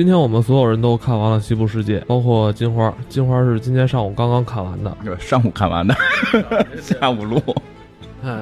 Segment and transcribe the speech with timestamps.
[0.00, 2.90] 今天我们所有人都看完了《西部世界》，包括金花。
[3.10, 5.94] 金花是今天上午刚刚看完的， 上午看完的，
[6.80, 7.38] 下午录。
[8.24, 8.40] 哎，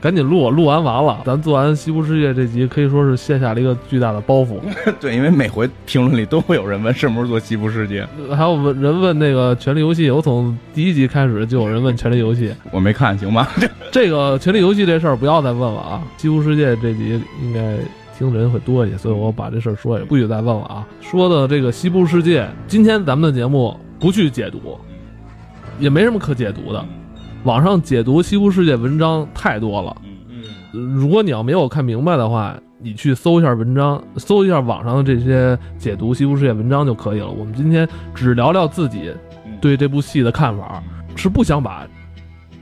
[0.00, 4.60] 赶紧录，录完完了，咱做完《西部世界》这集，可以说是卸下了一个巨大的包袱。
[5.00, 13.48] 对，因为每回评论里都会有人问什么时候做《西部世界》，还有问人问那个《权力游戏》，我从第一集开始就有人问《权力游戏》，我没看，行吗？
[13.90, 17.76] 这个《权力游戏》这事儿不要再问了啊，《西部世界》这集应该。
[18.18, 20.86] 听的人会多一些，所以我把这事儿说也不许再问了啊。
[21.00, 24.78] 说的这个西部世界，今天咱们的节目不去解读，
[25.78, 26.84] 也没什么可解读的。
[27.44, 29.96] 网上解读西部世界文章太多了，
[30.28, 30.42] 嗯。
[30.94, 37.28] 如果你要没有看明白的话，你去搜一下文章，搜一下网上的这些解读西部世界文章就可以了。
[37.28, 39.12] 我们今天只聊聊自己
[39.60, 40.82] 对这部戏的看法，
[41.14, 41.86] 是不想把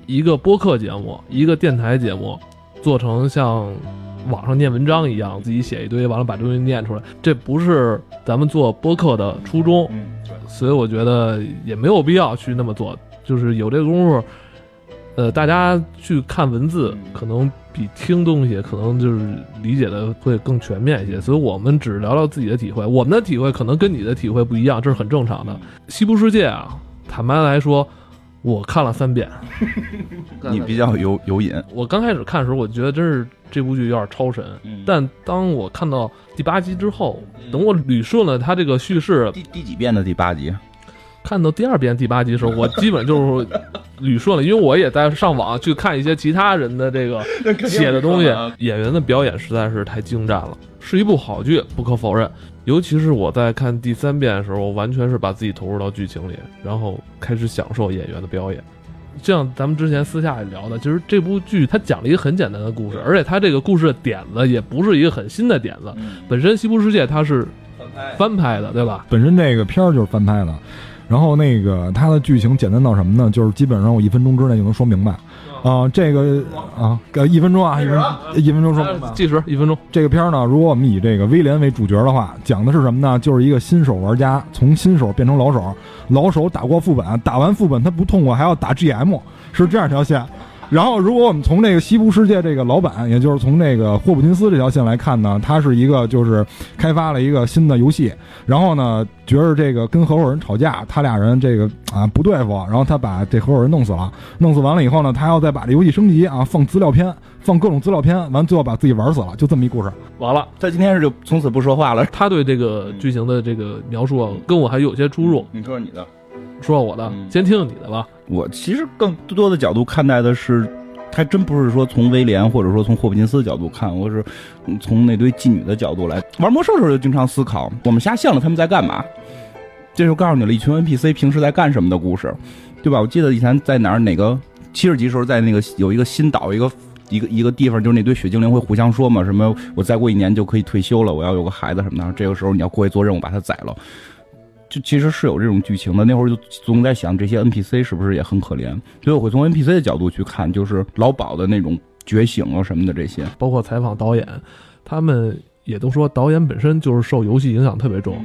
[0.07, 2.39] 一个播客节目、一个电台节目
[2.83, 3.73] 做成像。
[4.29, 9.89] 网上念文章一样，自己写一堆，完了把东西念出来，这不是咱们做播客的初衷。
[9.91, 10.05] 嗯，
[10.47, 12.99] 所以我觉得也没有必要去那么做。
[13.25, 14.25] 就是有这个功夫，
[15.17, 21.21] 呃，大家去看文字，可能比听东西可能就是理解的会更全面一些。
[21.21, 25.59] 所以我们只聊聊自己的体会，我们的体会可能跟你的体会不一样，这是很正常的。
[25.89, 26.77] 西部世界啊，
[27.09, 27.87] 坦白来说。
[28.45, 29.27] 我看了三遍，
[30.51, 31.51] 你比较有有瘾。
[31.73, 34.45] 我刚开始看的时候，我觉得真是这部剧有点超神。
[34.85, 40.55] 但当我看到第八集之后，等我捋顺了他这个叙事，第第几遍的第八集？
[41.23, 43.47] 看到第二遍第八集的时候，我基本就是
[44.03, 47.25] 捋顺了，因为我也在上网去看一些其他人的这个
[47.67, 48.27] 写的东西。
[48.59, 52.31] 演员的表演实在是太精湛了，是一部好剧，不可否认。
[52.65, 58.63] 尤其是我在看第三遍的时候，我完全是把自己投入到剧情里，然后开始享受演员的表演。
[59.23, 65.95] 就像咱们之前私下里聊的，其实这部剧它讲了一个很简单的故事，而且它这个故事的点子也不是一个很新的点子。
[66.29, 67.47] 本身《西部世界》它是
[68.17, 69.07] 翻拍的，对吧？
[69.09, 70.53] 本身这个片儿就是翻拍的，
[71.09, 73.31] 然后那个它的剧情简单到什么呢？
[73.31, 75.15] 就是基本上我一分钟之内就能说明白。
[75.65, 76.45] 啊，这个
[76.77, 77.99] 啊，呃，一分钟啊，一分
[78.37, 79.77] 一分钟说，计时一分钟。
[79.91, 83.19] 这个片儿呢，如果我们以这个威廉为主角的话，讲的是什么呢？
[83.19, 85.75] 就是一个新手玩家从新手变成老手，
[86.09, 89.19] 老手打过副本，打完副本他不痛快，还要打 GM，
[89.53, 90.23] 是这样一条线。
[90.71, 96.45] 然后，如果我们从这个西部世界这个老板，也就是从这个霍普金斯这条线来看呢，他是一个就是
[96.77, 98.13] 开发了一个新的游戏，
[98.47, 109.93] 然后呢，觉着这个跟合伙人吵架，他俩人这个啊不对付，然后他把这合伙人弄死了，弄死完了以后呢，他要再把这游戏升级啊，放资料片，放各种资料片，完最后把自己玩死了，就这么一故事。
[110.19, 112.05] 完了，他今天是就从此不说话了。
[112.07, 115.45] 他对这个剧情的这个描述跟我还有些出入。
[115.53, 116.05] 你说说你的。
[116.61, 118.07] 说我的，先听听你的吧。
[118.27, 120.67] 我其实更多的角度看待的是，
[121.13, 124.25] 还真不是说从威廉或者说从霍普金斯的角度看，我是
[124.81, 129.05] 从那堆妓女的角度来玩魔兽的时候就经常思考，我们下线了他们在干嘛？
[129.95, 132.35] 这就告诉你了一群 NPC 平时在干什么的故事，
[132.83, 133.01] 对吧？
[133.01, 134.37] 我记得以前在哪儿哪个
[134.73, 136.73] 七十级时候，在那个有一个新岛一个
[137.11, 143.77] 一个一个地方，就是那堆血精灵会互相说嘛，什么我再过一年就可以退休了，我要有个孩子什么的，这个时候你要过去做任务把他宰了。
[144.75, 146.35] 就其实是有这种剧情的，那会儿就
[146.65, 148.71] 总在想这些 NPC 是不是也很可怜，
[149.05, 154.27] 所以我会从 NPC 的角度去看，就是老鸨的那种觉醒啊什么的这些，包括采访导演，
[154.85, 158.17] 他们也都说导演本身就是受游戏影响特别重，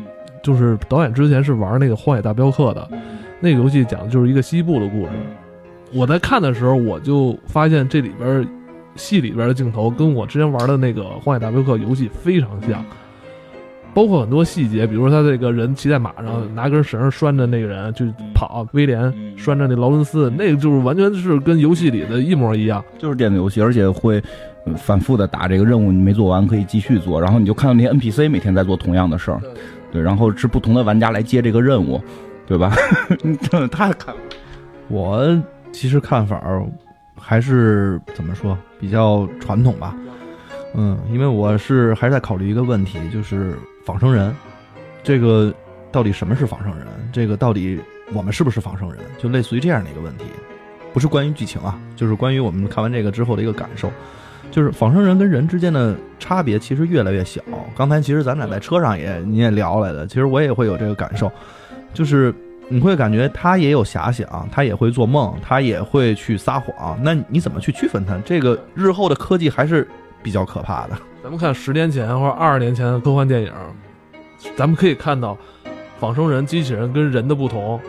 [0.41, 2.89] 就是导演之前是玩那个《荒野大镖客》的，
[3.39, 5.11] 那个游戏讲的就是一个西部的故事。
[5.93, 8.47] 我在看的时候，我就发现这里边
[8.95, 12.83] 戏里边的镜头跟我之前玩的那个《荒野大镖客》游戏非常像。
[13.99, 18.65] 包括很多细节，比如说他这个人骑在马上，拿根绳拴着那个人去跑。
[18.71, 24.23] 威廉拴着那劳伦斯，那个就是完全是跟游戏里的一模一样，就是电子游戏，而且会
[24.77, 29.41] 反复的打这个任务，你没做完可以继续做，然后你就看到那些 NPC 每天在做同样的事儿，
[29.91, 32.01] 对，然后是不同的玩家来接这个任务，
[32.47, 32.71] 对吧？
[33.69, 34.15] 他看，
[34.87, 35.37] 我
[35.73, 36.41] 其实看法
[37.19, 39.93] 还是怎么说，比较传统吧。
[40.75, 44.33] 嗯，因为我是还是在考虑一个问题，就是仿生人，
[45.01, 45.53] 这个
[45.91, 46.85] 到底什么是仿生人？
[47.11, 47.79] 这个到底
[48.13, 48.99] 我们是不是仿生人？
[49.17, 50.25] 就类似于这样的一个问题，
[50.93, 53.91] 不是关于剧情啊，就是关于我们看完这个之后的一个感受，
[54.51, 57.41] 就是仿生人跟人之间的差别其实越来越小。
[57.75, 61.31] 刚才其实咱俩在车上也你也聊来的，其实我也会有这个感受，
[61.95, 62.31] 就是
[62.67, 68.15] 你会感觉他也有遐想，他也会做梦，他也会去撒谎，那你怎么去区分他？
[68.19, 69.87] 这个日后的科技还是。
[70.21, 70.97] 比较可怕的。
[71.23, 73.51] 咱们看十年前或者二十年前的科幻电影，
[74.55, 75.37] 咱们可以看到
[75.99, 77.79] 仿生人、机器人跟人的不同。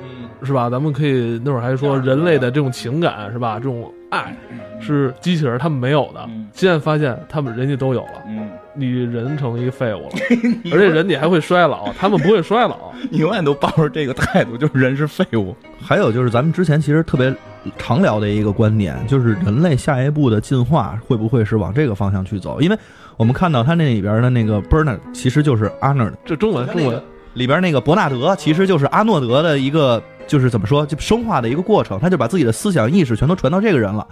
[0.43, 0.71] 是吧？
[0.71, 3.57] 咱们可以那会儿还说人类的这种情感是吧？
[3.59, 4.35] 这种爱
[4.81, 6.25] 是机器人他们没有的。
[6.29, 10.11] 嗯现在发现他们人家都有了，嗯，你人成一废物了，
[10.73, 12.91] 而且人你还会衰老， 他们不会衰老。
[13.11, 15.55] 你永远都抱着这个态度，就是人是废物。
[15.79, 17.33] 还有就是咱们之前其实特别
[17.79, 22.61] 常聊的一个观点，就是人类下一步的进化会不会是往这个方向去走？
[22.61, 22.79] 因为
[23.17, 27.03] 我们看到他那里边的那个 Bernard 其实就是 Arnold 这中文中文
[27.35, 34.07] 里边那个伯纳德，其实就是阿诺德的一个，就是怎么说，就生化的一个过程，他就把自己的思想意识全都传到这个人了。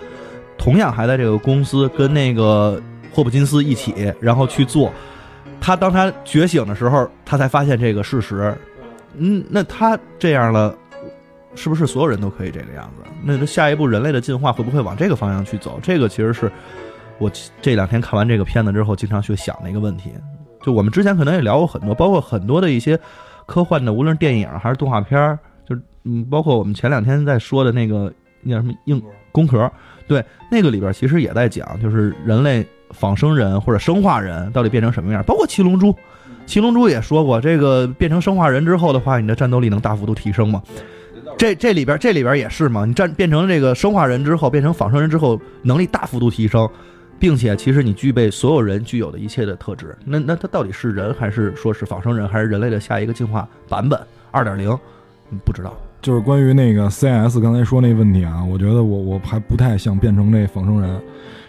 [0.56, 2.80] 同样还在这个公司跟那个
[3.12, 4.92] 霍普金斯一起，然后去做。
[5.60, 8.54] 他当他觉醒的时候，他才发现这个事实。
[9.16, 10.72] 嗯，那他这样了，
[11.58, 13.02] 是不是所有人都可以这个样子？
[13.22, 15.80] 那下一步人类的进化会不会往这个方向去走？
[15.82, 16.50] 这个其实是
[17.18, 20.12] 我这两天看完这个片子之后，经常去想的一个问题。
[20.62, 22.98] 就我们之前可能也聊过很多，包括很多的一些
[23.46, 25.38] 科幻的，无论是电影还是动画片儿，
[25.68, 28.12] 就是嗯，包括我们前两天在说的那个
[28.42, 29.02] 那叫什么硬
[29.32, 29.70] 工壳，
[30.06, 35.94] 对，那个里边其实也在讲，就是人类仿生人或者生化人到底变成什么样，包括七龙珠。
[36.46, 40.62] 七龙珠也说过，这个变成生化人之后的话，你的战斗力能大幅度提升吗？
[41.38, 46.68] 这这里边这里边也是嘛，你战变成这个生化人之后，变成仿生人之后，能力大幅度提升，
[47.16, 49.96] 并且其实你具备所有人具有的一切的特质。
[50.04, 53.98] 那那他到底是人，还是说是仿生人，还是人类的下一个进化版本
[54.32, 54.76] 二点零？
[55.44, 55.72] 不知道。
[56.02, 61.00] 就是关于那个 CS 刚才说那问题啊，我觉得我我还不太想变成这仿生人，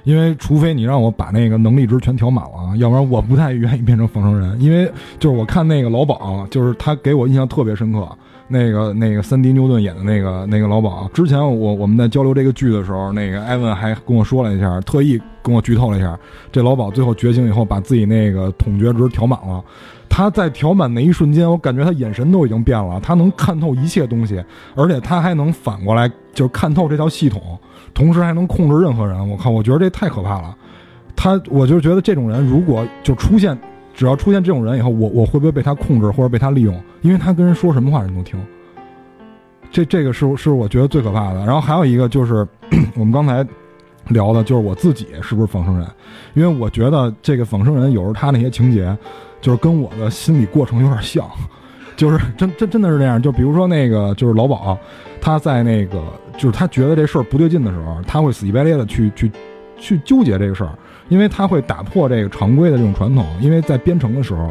[0.04, 4.62] 因为除非你让我把那个能力值全调满了，要不然我不太愿意变成仿生人。
[4.62, 4.86] 因为
[5.18, 8.08] 就是我看那个老鸨，就是他给我印象特别深刻。
[8.50, 16.20] 那个那个三迪牛顿演的那个那个老鸨，之前我我们在交流这个剧的时候，那个艾文还跟我说了一下，特意跟我剧透了一下，
[16.52, 19.64] 这老鸨最后觉醒以后，把自己那个统觉值调满了。
[20.10, 24.44] 他在调满那一瞬间，我感觉他眼神都已经变了，他能看透一切东西，
[24.76, 27.58] 而且他还能反过来就是看透这套系统，
[27.94, 29.30] 同时还能控制任何人。
[29.30, 30.58] 我靠，我觉得这太可怕了。
[31.16, 33.56] 他，我就觉得这种人如果就出现，
[34.00, 36.82] 只要出现这种人以后，我我会不会被他控制或者被他利用？
[37.02, 38.40] 因为他跟人说什么话人都听。
[39.70, 41.46] 这这个是是我觉得最可怕的。
[41.46, 42.48] 然后还有一个就是
[42.96, 43.46] 我们刚才
[44.08, 45.86] 聊的，就是我自己是不是仿生人？
[46.34, 48.98] 因为我觉得这个仿生人有时候他那些情节。
[49.42, 51.26] 就是跟我的心理过程有点像，
[51.96, 53.22] 就是 真真真的是这样。
[53.22, 54.78] 就比如说那个，就是老鸨，
[55.22, 56.04] 他在那个，
[56.38, 59.32] 就是他觉得这事儿不对劲的时候，他会死乞白咧的去去
[59.78, 60.72] 去纠结这个事儿，
[61.10, 63.26] 因为他会打破这个常规的这种传统。
[63.42, 64.50] 因为在编程的时候，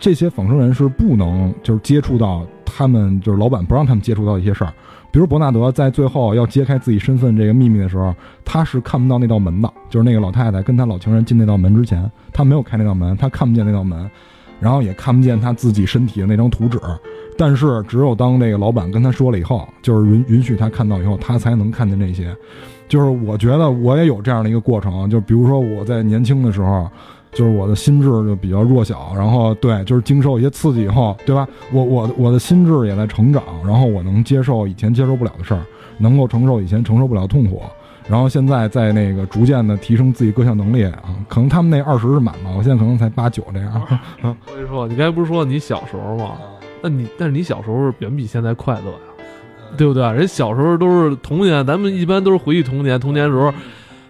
[0.00, 4.72] 这些仿生人是不能就是接触到他们，就是老板不让他们接触到一些事儿。
[5.10, 8.14] 比如伯纳德在最后要揭开自己身份这个秘密的时候，
[8.44, 14.10] 他是看不到那道门的，就是那个老太太跟他老情人进那道门之前，他没有开那道门，他看不见那道门，
[14.60, 16.78] 然后也看不见他自己身体的那张图纸。
[17.38, 22.36] 但是只有当那个老板跟他说了以后，就是允允许他看到以后，他才能看见这些。
[22.88, 26.86] 就是我觉得我也有这样的一个过程，就比如说我在年轻的时候。
[27.30, 31.46] 就是我的心智就比较弱小，然后对，就是经受一些刺激以后，对吧？
[31.70, 35.60] 我我我的心智也在成长，然后我能接受以前接受不了的事儿，
[35.98, 37.60] 能够承受以前承受不了痛苦，
[38.08, 41.02] 然后现在在那个逐渐的提升自己各项能力啊。
[41.28, 43.82] 可能他们那二十是满嘛，我现在可能才八九这样。
[44.22, 46.38] 我跟你说，你刚才不是说你小时候吗？
[46.82, 49.26] 那你但是你小时候远比现在快乐呀，
[49.76, 50.02] 对不对？
[50.12, 53.52] 人小时候都是童年，咱们一般都是回忆童年，童年时候，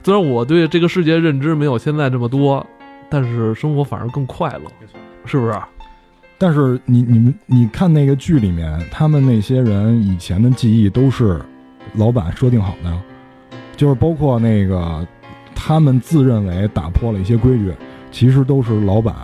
[0.02, 2.66] 虽然我对这个世界认知没有现在这么多。
[3.10, 4.70] 但是生活反而更快乐，
[5.25, 5.58] 是不是？
[6.37, 11.40] 但是你你们你看那个剧里面，他们那些人以前的记忆都是
[11.94, 13.00] 老板设定好的，
[13.78, 15.08] 就是包括那个
[15.54, 17.72] 他们自认为打破了一些规矩，
[18.10, 19.14] 其实都是老板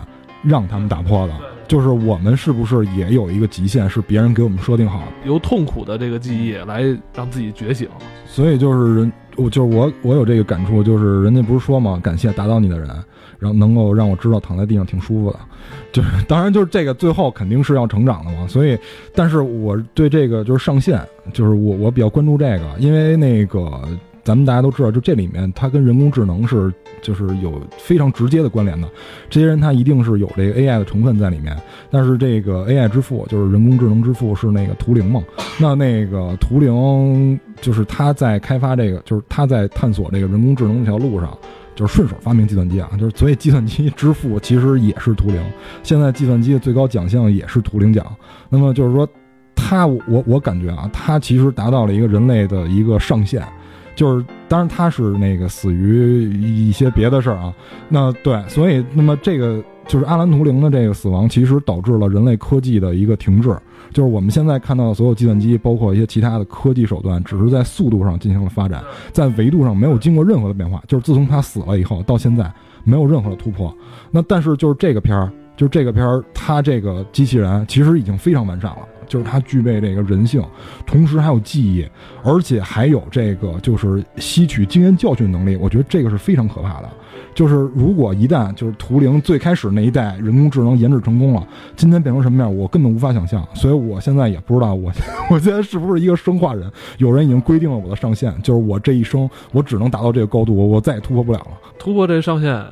[0.41, 1.33] 让他们打破的。
[1.67, 5.27] 就是我们是不是也有一个极限，是别人给我们设定好的？
[5.27, 7.87] 由痛苦的这个记忆来让自己觉醒。
[8.25, 12.89] 所以就是人，我就是我，我有这个感触，就是人家不是说嘛，感谢打倒你的人。
[13.37, 15.39] 然后能够让我知道躺在地上挺舒服的，
[15.91, 18.47] 就是当然就是这个最后肯定是要成长的嘛。
[18.47, 18.77] 所以，
[19.13, 20.99] 但是我对这个就是上限，
[21.33, 23.81] 就是我我比较关注这个，因为那个
[24.25, 28.89] 咱们大家都知道，就这里面它跟人工智能是就是有非常直接的关联的。
[29.29, 31.55] 这些人他一定是有这个 AI 的成分在里面，
[31.89, 35.23] 但是这个 AI 之父就是人工智能之父是那个图灵嘛？
[35.59, 41.37] 那那个图灵就是他在开发这个，就是他在探索这个人工智能这条路上。
[41.75, 45.43] 就是顺手发明计算机啊，就是所以计算机之父其实也是图灵。
[45.83, 48.05] 现在计算机的最高奖项也是图灵奖。
[48.47, 49.05] 那么就是说，
[49.53, 53.45] 他我我感觉啊，他其实达到了一个人类的一个上限。
[53.95, 57.53] 就是当然他是那个死于一些别的事儿啊。
[57.89, 63.55] 那对，所以那么这个就是阿兰图灵的这个死亡，其实导致了人类科技的一个停滞。
[63.93, 68.83] 就是我们现在看到的所有计算机，包括一些其他的科技手段，只是在速度上进行了发展，
[69.13, 70.83] 在维度上没有经过任何的变化。
[70.87, 72.51] 就是自从他死了以后，到现在
[72.83, 73.73] 没有任何的突破。
[74.11, 78.79] 那但是就是这个片儿，就是这个片儿，它这个机器人其实已经非常完善了。
[79.07, 80.43] 就是它具备这个人性，
[80.85, 81.87] 同时还有记忆，
[82.23, 85.55] 而且还有这个就是吸取经验教训能力。
[85.55, 86.89] 我觉得这个是非常可怕的。
[87.33, 91.45] 就是如果一旦就是图灵最开始那一代人工智能研制成功了，
[91.75, 93.45] 今天变成什么样，我根本无法想象。
[93.53, 94.89] 所以我现在也不知道我
[95.29, 96.71] 我现在是不是一个生化人。
[96.97, 101.47] 有人已经规定了我的上限，就是我这一生我只能达到这个高度，我再也突破不了了。
[101.77, 102.65] 突破这上限，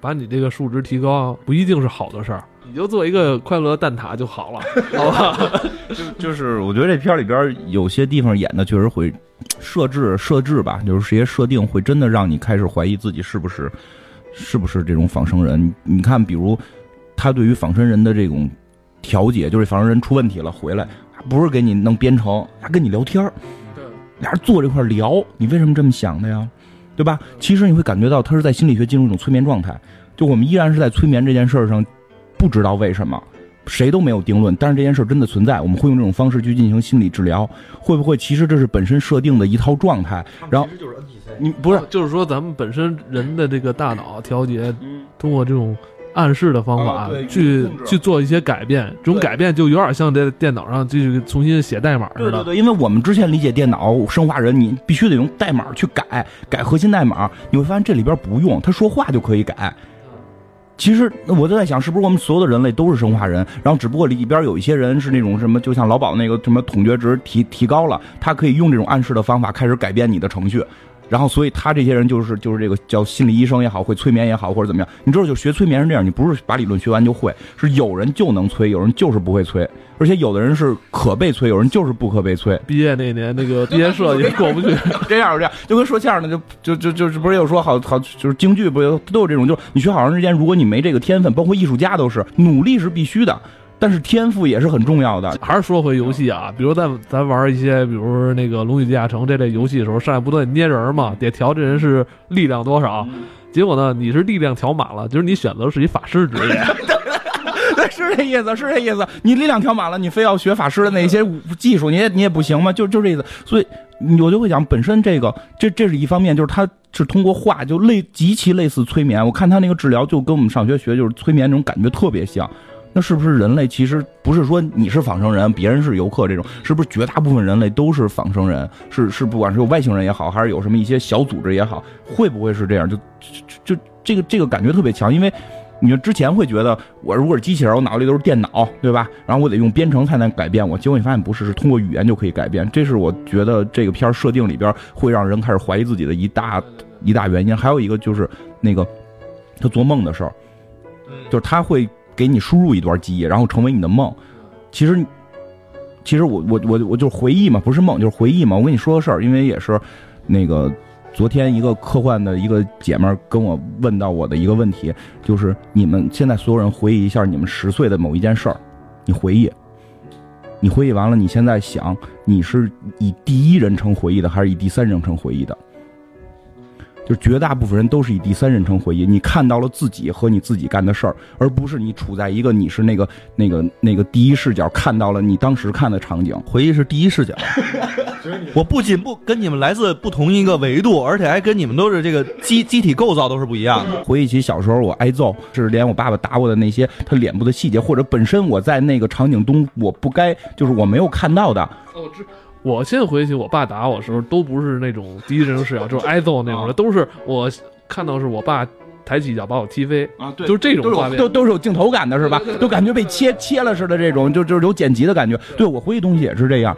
[0.00, 2.44] 把你这个数值提高，不一定是好的事儿。
[2.68, 4.60] 你就做一个快乐蛋挞就好了，
[4.94, 5.60] 好吧？
[5.88, 9.10] 就就是我觉得这片里边有些地方演的确实会
[9.58, 13.72] 设置设置吧，就是这些设定会真的让你开始怀疑自己是不是
[14.34, 15.74] 是不是这种仿生人。
[15.82, 16.58] 你看，比如
[17.16, 18.48] 他对于仿生人的这种
[19.00, 20.86] 调解，就是仿生人出问题了回来，
[21.26, 23.32] 不是给你弄编程，还跟你聊天儿，
[24.20, 26.46] 俩人坐这块聊，你为什么这么想的呀？
[26.94, 27.18] 对吧？
[27.40, 29.80] 其实你会感觉到他是在心理学进入一种催眠状态，
[30.16, 31.82] 就我们依然是在催眠这件事儿上。
[32.38, 33.22] 不知道为什么，
[33.66, 34.56] 谁都没有定论。
[34.56, 37.48] 但是这件事真的存在，我们会用这种方式去进行心理治疗。
[37.78, 40.24] 会不会其实这是本身设定的一套状态？
[40.48, 40.68] 然后
[41.38, 44.74] 你不是就是说咱们本身人的这个大脑调节，
[45.18, 45.76] 通过这种
[46.14, 48.90] 暗示的方法去去做一些改变。
[49.04, 52.30] 这种改变就有点像在电脑上继续重新写代码似的。
[52.30, 57.30] 对对对，因为我们之前理解电脑生化人，你必须得用代码去改改核心代码。
[57.50, 59.72] 你会发现这里边不用，他说话就可以改。
[60.78, 63.44] 其实我就在想，是不是我们所有的人类都是生化人？
[63.64, 70.64] 然后只不过里边有一些人是那种什么，就像老鸨那个什么统觉值提提高了，他可以用这种暗示的方法开始改变你的程序。
[71.08, 74.88] 然后，所以他这些人就是就是这个叫心理医生也好，会催眠也好，或者怎么样。
[75.04, 79.68] 你知道，就学催眠是这样，你不是把理论学完就会，是有人就能催，有人就是不会催。
[80.00, 82.56] 而且有的人是可被催，有人就是不可被催。
[82.66, 84.68] 毕业那年那个毕业设计过不去，
[85.08, 93.36] 这样这样，就跟说相声的就就就就是不是有说好好就是京剧不有都有这种，就是你学好长时间，如果你没这个天分，包括艺术家都是努力是必须的。
[93.78, 95.38] 但是天赋也是很重要的。
[95.40, 103.06] 还是说回游戏啊，比如在咱玩一些，比如那个《龙与地下城》这类游戏的时候，上来不都得捏人嘛，得调这人是力量多少。
[103.52, 106.54] 结果呢，你是力量调满了，就是你选择是一法师职业。
[107.76, 109.06] 对，是这意思，是这意思。
[109.22, 111.24] 你力量调满了，你非要学法师的那些
[111.58, 112.72] 技术，你也你也不行吗？
[112.72, 113.24] 就就这意思。
[113.44, 113.66] 所以
[114.20, 119.24] 我就会讲，本身这个这这是一方面，就是他是通过画就类极其类似催眠。
[119.24, 122.48] 我看他那个治疗就跟我们上学学就是催眠那种感觉特别像。
[122.92, 126.44] 那是不是人类其实不是说你是仿生人，别人是游客这种？
[126.62, 128.68] 是不是绝大部分人类都是仿生人？
[128.90, 132.88] 是是，不管是有外星人也好，还是有什么一些小组织也好，会不会是这样？
[132.88, 132.96] 就
[133.64, 135.32] 就就这个这个感觉特别强，因为
[135.80, 139.08] 你之前会觉得我如果是机器人，我脑子里都是电脑，对吧？
[139.26, 142.68] 然后我得用编程才能改变我，结果你发现不是，是通过语言就可以改变。
[142.72, 146.60] 这是我觉得这个片设定里边会让人开始怀疑自己的一大
[147.04, 147.56] 一大原因。
[147.56, 148.28] 还有一个就是
[148.60, 148.84] 那个
[149.60, 150.32] 他做梦的事儿，
[151.30, 151.88] 就是他会。
[152.18, 154.12] 给你输入一段记忆，然后成为你的梦。
[154.72, 155.06] 其实，
[156.02, 158.56] 其实我我我我就是回忆嘛，不是梦，就是回忆嘛。
[158.56, 159.80] 我跟你说个事儿，因为也是
[160.26, 160.70] 那个
[161.12, 168.56] 昨天一个科幻的一个姐们跟我问到我的一个问题，就是你们现在所有人回忆一下你们十岁的某一件事儿，
[169.04, 169.48] 你回忆，
[170.58, 175.56] 你回忆完了，你现在想你是以第一人称回忆的，还是以第三人称回忆的？
[177.08, 186.38] 就绝大部分人都是以第三人称回忆，你看到了自己和你自己干的事儿，而不是你处在一个你是那个那个那个第一视角看到了你当时看的场景。
[186.44, 187.34] 回忆是第一视角，
[188.54, 194.04] 我不仅不跟你们来自不同一个维度，而且还跟你们都是这个机机体构造都是不一样的。
[194.04, 201.62] 回忆起小时候我挨揍，是连我爸爸打我的那些他脸部的细节，或者本身我在那个场景中我不该就是我没有看到的。
[201.94, 202.22] 哦，这。
[202.68, 207.50] 我现在回忆起我爸打我的时候，都不是那种第一人称视角，就是挨揍那种的，都是我
[207.88, 208.66] 看到是我爸
[209.04, 212.38] 抬起脚把我踢飞啊，对，就是这种画面，都都是有镜头感的，是吧？
[212.60, 215.38] 都感觉被切切了似的，这种就就是有剪辑的感觉。
[215.56, 216.76] 对我回忆东西也是这样。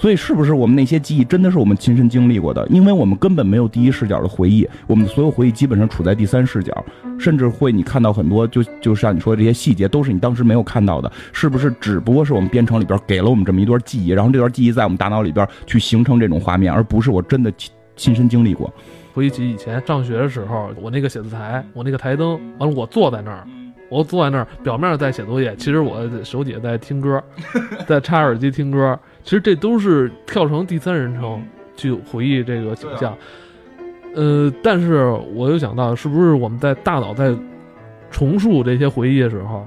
[0.00, 2.66] 所以，是不是我们那些记忆真的是我们亲身经历过的？
[2.68, 6.84] 因为我们根本没有第一视角的回忆，我们的所有回忆基本上处在第三视角，
[7.18, 11.12] 甚至会你看到很多，就就像你说的这些细节，都是你当时没有看到的。
[11.34, 18.72] 是不是只不过是我们编程里边给了我们这么一段记忆，然后这段记忆在我们大脑里边去形成这种画面，而不是我真的亲亲身经历过？
[19.12, 23.46] 回忆起以前上学的时候，我那个写字台，我那个台灯，完了我坐在那儿。
[23.90, 27.22] 我坐在那儿，表面在写作业，其实我手底下在听歌，
[27.88, 28.98] 在插耳机听歌。
[29.22, 31.42] 其实这都是跳成第三人称
[31.76, 33.16] 去回忆这个景象。
[34.14, 37.32] 呃，但是我又想到，是不是我们在大脑在
[38.10, 39.64] 重塑这些回忆的时候，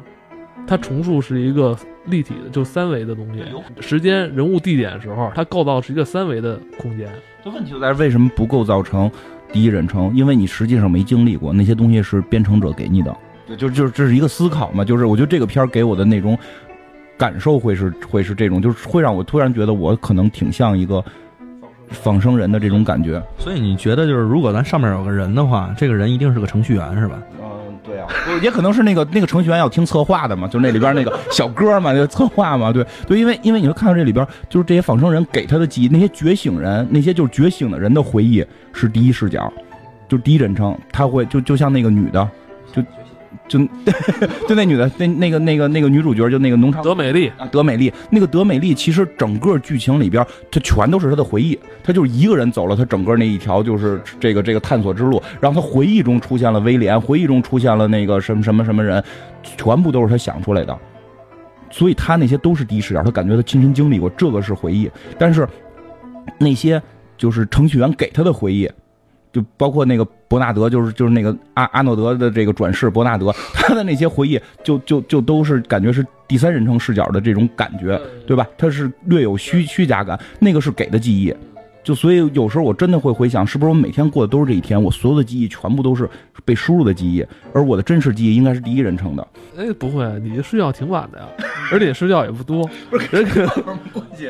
[0.68, 3.42] 它重塑是一个立体的，就三维的东西。
[3.80, 7.10] 时间、人物、地点的时候，它构造是一个三维的空间。
[7.44, 9.10] 这问题就在于为什么不构造成
[9.52, 10.12] 第一人称？
[10.14, 13.16] 因为你实际上没经历过，那些东西是编程者给你的。
[13.48, 16.38] 对，就就是这是一个思考嘛，就是我觉得这个片儿给我的那种
[17.18, 21.04] 感受会是会是这种，就是会让我突然觉得我可能挺像一个
[21.90, 23.22] 仿生人的这种感觉。
[23.38, 27.22] 所以你觉得就是如果咱上面有个人的话，这个人一定是个程序员是吧？
[27.42, 28.08] 嗯，对啊，
[28.42, 39.52] 也可能是那个那个程序员要听策划的嘛，就那里边那个 小哥嘛，就策划嘛，对对，因为因为你会看到这里边就是这些仿生人给他的记忆，那些觉醒人，那些就是觉醒的人的回忆是第一视角，
[40.10, 42.28] 就是第一人称，他会就就像那个女的，
[42.74, 42.82] 就
[43.48, 43.60] 就
[44.48, 59.04] 就那女的，那那个那个那个女主角，就那个农场德美丽，啊，德美丽，那个德美丽，其实整个剧情里边，她全都是她的回忆，她就是一个人走了她整个那一条就是这个这个探索之路，然后她回忆中出现了威廉，回忆中出现了那个什么什么什么人，
[59.58, 60.76] 全部都是她想出来的，
[61.70, 65.48] 所以她那些都是第一视角，她感觉她亲身经历过，这个是回忆，但是
[66.40, 66.82] 那些
[67.18, 68.72] 就是程序员给她的回忆。
[69.34, 78.48] 就包括那个伯纳德，就是就是那个阿阿诺德的这个转世伯纳德， 他的那些回忆，就就就都是感觉是第三人称视角的这种感觉，对吧？
[78.58, 81.36] 他是略有虚虚假感，那个是给的记忆，
[81.84, 84.82] 就所以有时候我真的会回想，是不是我每天过的都是这一天？
[84.82, 86.10] 我所有的记忆全部都是
[86.46, 89.28] 被输入的记忆，而我的真实记忆应该是第一人称的。
[89.58, 91.26] 哎，不会，你睡觉挺晚的呀，
[91.72, 92.64] 而且睡觉也不多。
[92.90, 93.48] 不是，这个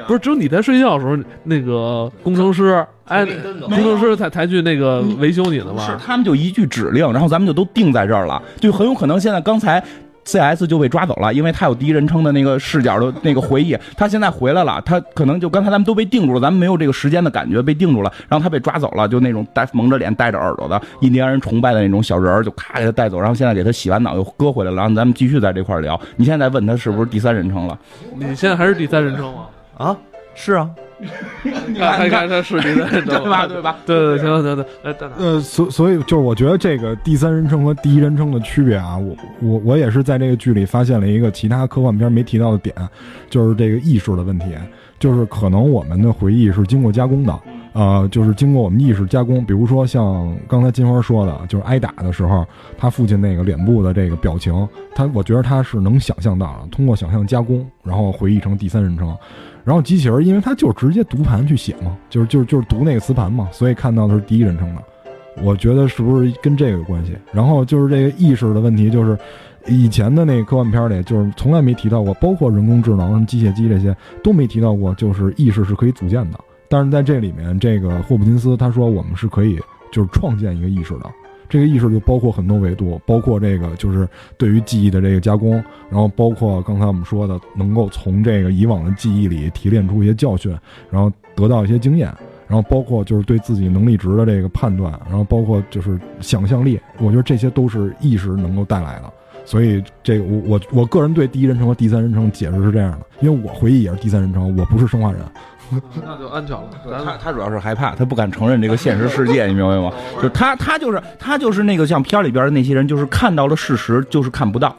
[0.08, 5.96] 不是只有你在睡觉的时候，那个工程师，哎，工程师才才去那个维修你的是？
[6.04, 9.84] 他们就一句指令，然后咱们就都定在这儿了，就很有可能现在刚才
[10.26, 26.00] CS 就被抓走了，因为他有第一人称的那个视角的 那个回忆，他现在回来了，他可能就刚才咱们都被定住了，咱们没有这个时间的感觉，被定住了，然后他被抓走了，就那种戴蒙着脸、戴着耳朵的印第安人崇拜的那种小人儿，就咔给他带走，然后现在给他洗完脑又搁回来了，然后咱们继续在这块儿聊。
[26.16, 27.78] 你现在问他是不是第三人称了？
[28.16, 29.46] 你现在还是第三人称吗？
[29.78, 29.98] 啊，
[30.36, 30.70] 是啊，
[31.78, 33.48] 看看看他是第三人称对吧？
[33.48, 33.78] 对吧？
[33.86, 42.76] 对对，行行行，哎，蛋蛋呃，所所以就是我觉得这个第三人称和第一人称的区别啊，我我我也是在这个剧里发现了一个其他科幻片没提到的点，
[43.30, 44.46] 就是这个意识的问题，
[45.00, 47.40] 就是可能我们的回忆是经过加工的，
[47.74, 52.46] 呃，就是经过我们意识加工，比如说像刚才金花说的，就是挨打的时候，
[52.78, 59.16] 他父亲那个脸部的这个表情，他我觉得他是能想象到的，通过想象加工，然后回忆成第三人称。
[59.64, 64.84] 然后机器人，因为它就是直接读盘去写嘛，就是就是就是读那个磁盘嘛，所以看到的是第一人称的。
[65.42, 67.18] 我觉得是不是跟这个有关系？
[67.32, 69.18] 然后就是这个意识的问题，就是
[69.68, 76.40] 以前的那个科幻片里，就是从来没提到过，包括人工智能、机械姬这些都没提到过，就是意识是可以组建的。
[76.70, 79.60] 但是在这里面，这个霍普金斯他说我们是可以
[79.92, 81.10] 就是创建一个意识的。
[81.54, 90.52] 这个意识就包括很多维度，包括这个就是对于记忆的这个加工，然后包括刚才我们说的，能够从这个以往的记忆里提炼出一些教训，
[90.90, 92.12] 然后得到一些经验，
[92.48, 99.14] 然后包括就是对自己能力值的这个判断，然后包括就是想象力，我觉得这些都是意识能够带来的。
[99.46, 105.22] 所以这个我我我个人对第一人称和第三人称解释是这样的，因为我回忆也是第三人称，我不是生化人。
[106.06, 106.70] 那就安全了。
[107.06, 109.92] 他他主要是害怕，他不敢承认这个现实世界，你明白吗？
[110.16, 114.76] 就是他他就是他就是那个像片里边的那些人，就是看到了事实，就是看不到，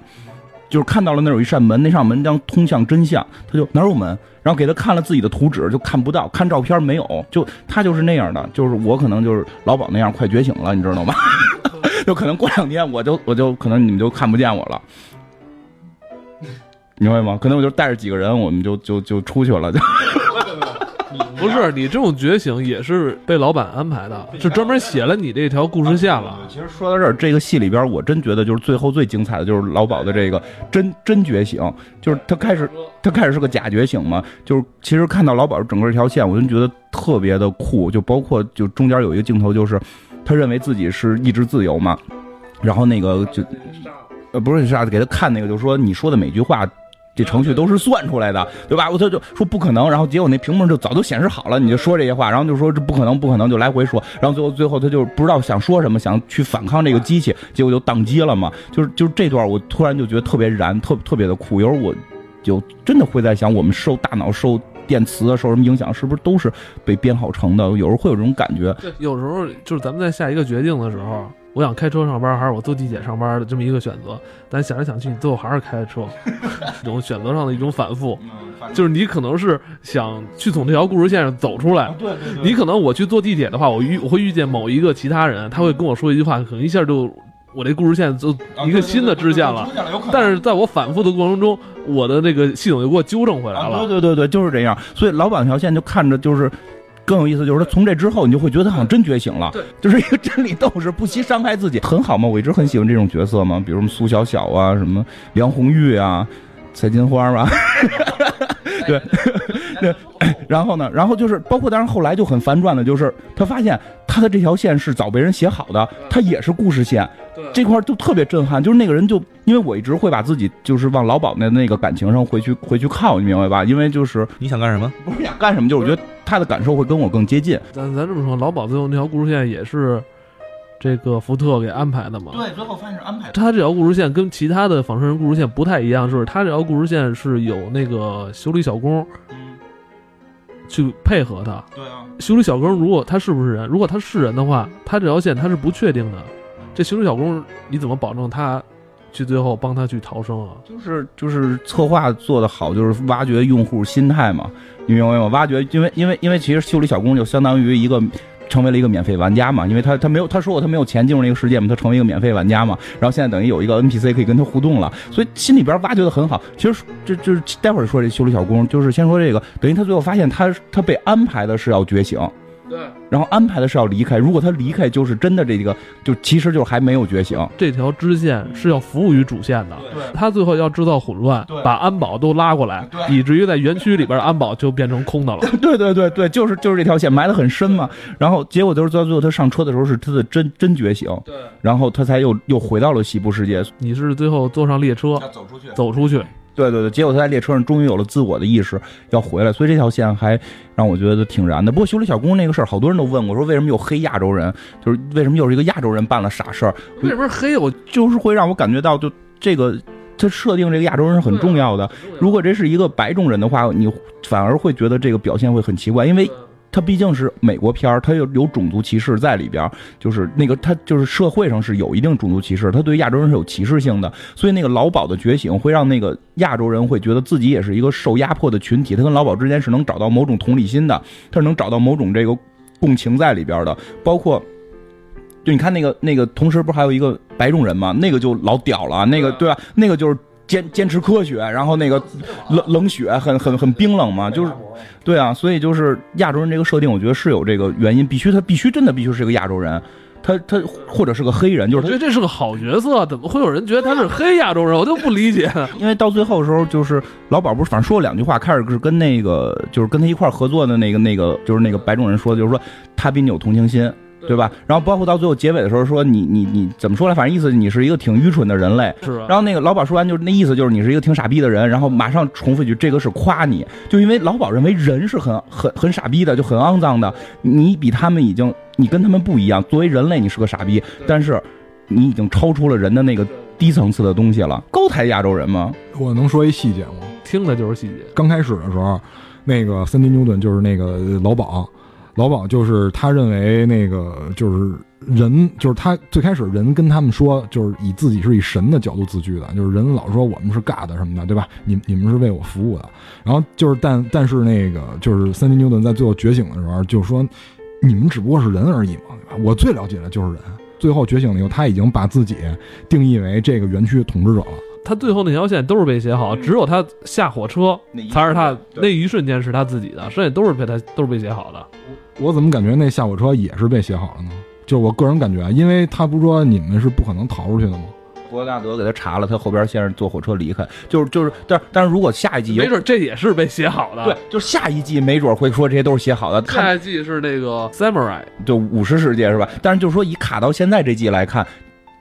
[0.69, 4.19] 就是看到了那有一扇门，那扇门将通向真相，他就哪有门？
[4.43, 11.15] 然后给他看了自己的图纸，就看不到，看照片没有，就他就是那样的，就是我可能就是老鸨那样，快觉醒了，你知道吗？
[12.07, 14.83] 就可能过两天我就我就可能你们就看不见我了。
[16.99, 17.39] 明白吗？
[17.41, 19.81] 可能我就带着几个人，我们就就就出去了，就
[21.39, 26.39] 不是你这种觉醒也是被老板安排的，就专门写了你这条故事线了。
[26.49, 31.61] 其实说到这儿，这个戏里边，我真觉得就是最后最精彩的就是老鸨的这个真真觉醒，
[32.01, 32.69] 就是他开始
[33.03, 39.81] 他开始是个假觉醒嘛，就是其实看到老鸨整个这条线，我就觉得特别的酷，就包括就中间有一个镜头，就是
[40.25, 41.99] 他认为自己是意志自由嘛，
[42.63, 43.43] 然后那个就
[44.33, 46.69] 呃不是啥，给他看那个，就是说你说的每句话。
[47.15, 48.91] 这程序都是算出来的，对吧？
[48.91, 58.51] 我他就说不可能，然后结果那屏幕就早就显示好了，你就说这些话，然后就说这不可能，不可能，就来回说，然后最后最后他就不知道想说什么，想去反抗这个机器，结果就宕机了嘛。
[58.73, 61.61] 就是就是这段，我突然就觉得特别燃，特特别的酷。
[61.61, 61.95] 有时候我
[62.43, 66.53] 就真的会在想，我们受大脑受电磁，受什么影响，是不是都是
[66.85, 67.65] 被编好成的？
[67.71, 68.75] 有时候会有这种感觉。
[68.99, 76.03] 有时候就是咱们在下一个决定的时候，我想开车上班还是我坐地铁上班的这么一个选择，但想来想去，你最后还是开车，
[76.83, 78.19] 这种选择上的一种反复，
[78.73, 87.09] 就是你可能是想去从这条故事线上走出来，对对你可能我去坐地铁的话，我遇我会遇见某一个其他人，他会跟我说一句话，可能一下就
[87.55, 88.37] 我这故事线就
[88.67, 89.69] 一个新的支线了。
[90.11, 93.87] 但是在我反复的过程中，我的那个系统就给我纠正回来了。
[93.87, 94.77] 对对对对，就是这样。
[94.93, 96.51] 所以老板条线就看着就是
[97.05, 102.29] 更有意思，就是他从这之后，你就会觉得他好像真觉醒了，对，就是一个真理斗士，不惜伤害自己，很好嘛。
[102.29, 106.27] 我一直很喜欢这种角色嘛，比如什么苏小小啊，什么梁红玉啊，
[106.73, 107.49] 蔡金花啊。
[108.87, 109.03] 对， 对，
[110.49, 110.91] 然后呢？
[110.93, 117.09] 然后就是包括，当然后来就很反转的，就是他发现他的这条线是早被人写好的，他也是故事线，
[117.53, 118.63] 这块就特别震撼。
[118.63, 123.65] 就是那个人就因为我一直会把自己就是往老鸨那那个感情上回去回去靠，你明白吧？
[123.65, 124.93] 因为就是你想干什么？
[125.05, 127.59] 不是想干什么，就是我觉得他的感受会跟我更接近。
[127.73, 130.03] 咱咱这么说，老鸨最后那条故事线也是
[130.81, 132.33] 这个福特给安排的嘛？
[132.33, 133.33] 对，最后发现是安排的。
[133.33, 139.07] 他这条故事线跟其他的仿生人故事线不太一样，就是他这条故事线是有那个修理小工。
[140.75, 146.19] 去配合他，对啊，修理小工如果他是不是人，如果他是人的话，他这条线他是不确定的。
[146.75, 148.61] 这修理小工你怎么保证他
[149.13, 150.55] 去最后帮他去逃生啊？
[150.69, 154.51] 就是就是策划做的好，就是挖掘用户心态嘛，
[154.87, 155.29] 你明白吗？
[155.29, 158.03] 挖掘，因为因为因为其实修理小工就相当于一个。
[158.49, 166.41] 成为了一个免费玩家嘛，因为他他没有他说过他没有钱进入那个世界嘛，他成为一个免费玩家嘛，然后现在等于有一个 NPC 可以跟他互动了，所以心里边挖掘的很好。
[166.57, 172.19] 其实这就是待会儿说这修理小工，就是先说这个，等于他最后发现他他被安排的是要觉醒。
[172.75, 174.17] 对，然后安排的是要离开。
[174.17, 177.39] 如果他离开，就是真的这个，就其实就还没有觉醒。
[177.57, 179.77] 这条支线是要服务于主线的。
[179.93, 185.41] 对，他最后要制造混乱，把安保都拉过来，以至于在园区里边安保就变成空的了。
[185.63, 187.89] 对对对对，就是就是这条线埋得很深嘛。
[188.19, 191.09] 然后结果就是到最后他上车的时候是他的真真觉醒。
[191.25, 193.63] 对，然后他才又又回到了西部世界。
[193.79, 196.21] 你是最后坐上列车走出去，走出去。
[196.55, 200.39] 对对对，结果他在列车上终于有了自我的意识，要回来，所以这条线还
[200.75, 201.73] 让我觉得挺燃的。
[201.73, 204.53] 不过修理小工那个事儿，好多人都问我说，为什么又黑亚洲人？
[204.85, 206.75] 就是为什么又是一个亚洲人办了傻事儿？
[207.03, 207.57] 为什么黑？
[207.59, 209.77] 我就是会让我感觉到，就这个
[210.17, 211.91] 他设定这个亚洲人是很重要的。
[212.21, 213.93] 如果这是一个白种人的话，你
[214.27, 216.31] 反而会觉得这个表现会很奇怪，因为。
[216.75, 232.37] 它毕竟是美国片儿，它有有种族歧视在里边，就是那个它就是社会上是有一定种族歧视，它对亚洲人是有歧视性的，所以那个老鸨的觉醒会让那个亚洲人会觉得自己也是一个受压迫的群体，他跟老鸨之间是能找到某种同理心的，他是能找到某种这个
[232.81, 234.43] 共情在里边的，包括
[235.45, 237.93] 就你看那个那个，同时不还有一个白种人吗？
[237.93, 239.57] 那个就老屌了，那个对吧？
[239.77, 240.19] 那个就是。
[240.47, 242.03] 坚坚持科学，然后那个
[242.51, 244.53] 冷冷血，很很很冰冷嘛，就是，
[245.03, 249.81] 对啊，所以就是亚洲人这个设定，我觉得是有这个原因，必须他必须真的必须是个亚洲人，
[250.23, 254.79] 他他或者是个黑人，就是我觉得这是个好角色，怎么会有人觉得他是黑亚洲人？
[254.79, 262.61] 我就不理解， 因为到最后的时候，就是老鸨不是反正说了两句话，开始是跟那个就是跟他一块合作的那个那个就是那个白种人说，就是说
[262.95, 263.91] 他比你有同情心。
[264.27, 264.51] 对吧？
[264.67, 267.15] 然后包括到最后结尾的时候说你你你怎么说来？
[267.15, 268.95] 反正意思你是一个挺愚蠢的人类。
[269.03, 269.19] 是。
[269.29, 271.69] 然后那个老鸨说完就是那意思就是你是一个挺傻逼的人。
[271.69, 277.13] 然后马上重复一句，这个是夸你，就因为老鸨认为人是很很很傻逼的，就很肮脏的。
[277.43, 279.63] 你比他们已经你跟他们不一样。
[279.65, 281.41] 作为人类你是个傻逼，但是
[281.89, 283.27] 你已经超出了人的那个
[283.59, 284.63] 低层次的东西了。
[284.71, 285.73] 高抬亚洲人吗？
[285.99, 287.07] 我能说一细节吗？
[287.25, 287.95] 听的就是细节。
[288.15, 289.01] 刚开始的时候，
[289.45, 291.69] 那个森迪牛顿就是那个老鸨。
[292.17, 294.75] 老鸨就是他认为那个就是
[295.07, 301.49] 人，就是他最开始人跟他们说，就是以自己是以神的角度自居的，就是人老说我们是 God 什么的，对吧？
[301.65, 302.89] 你你们是为我服务的。
[303.25, 307.27] 然后就是但但是那个就是三迪牛顿在最后觉醒的时候，就说
[307.83, 309.43] 你们只不过是人而已嘛，对吧？
[309.45, 310.41] 我最了解的就是人。
[310.79, 312.37] 最后觉醒了以后，他已经把自己
[312.89, 314.59] 定义为这个园区的统治者了。
[314.85, 321.67] 他最后那条线都是被写好，只有他下火车才是他那一瞬间是他自己的，剩下都是被他都是被写好的。
[322.19, 324.31] 我怎么感觉那下火车也是被写好了呢？
[324.67, 327.85] 就我个人感觉啊，因为他不说你们是不可能逃出去的吗？
[328.31, 336.45] 博纳德给他查了，他后边先是坐火车离开，就是就是，但但是如果下一季没准这也是被写好的，对，就是下一季没准会说这些都是写好的。
[336.51, 339.49] 下一季是那个 Samurai，就武士世界是吧？
[339.63, 341.47] 但是就是说以卡到现在这季来看。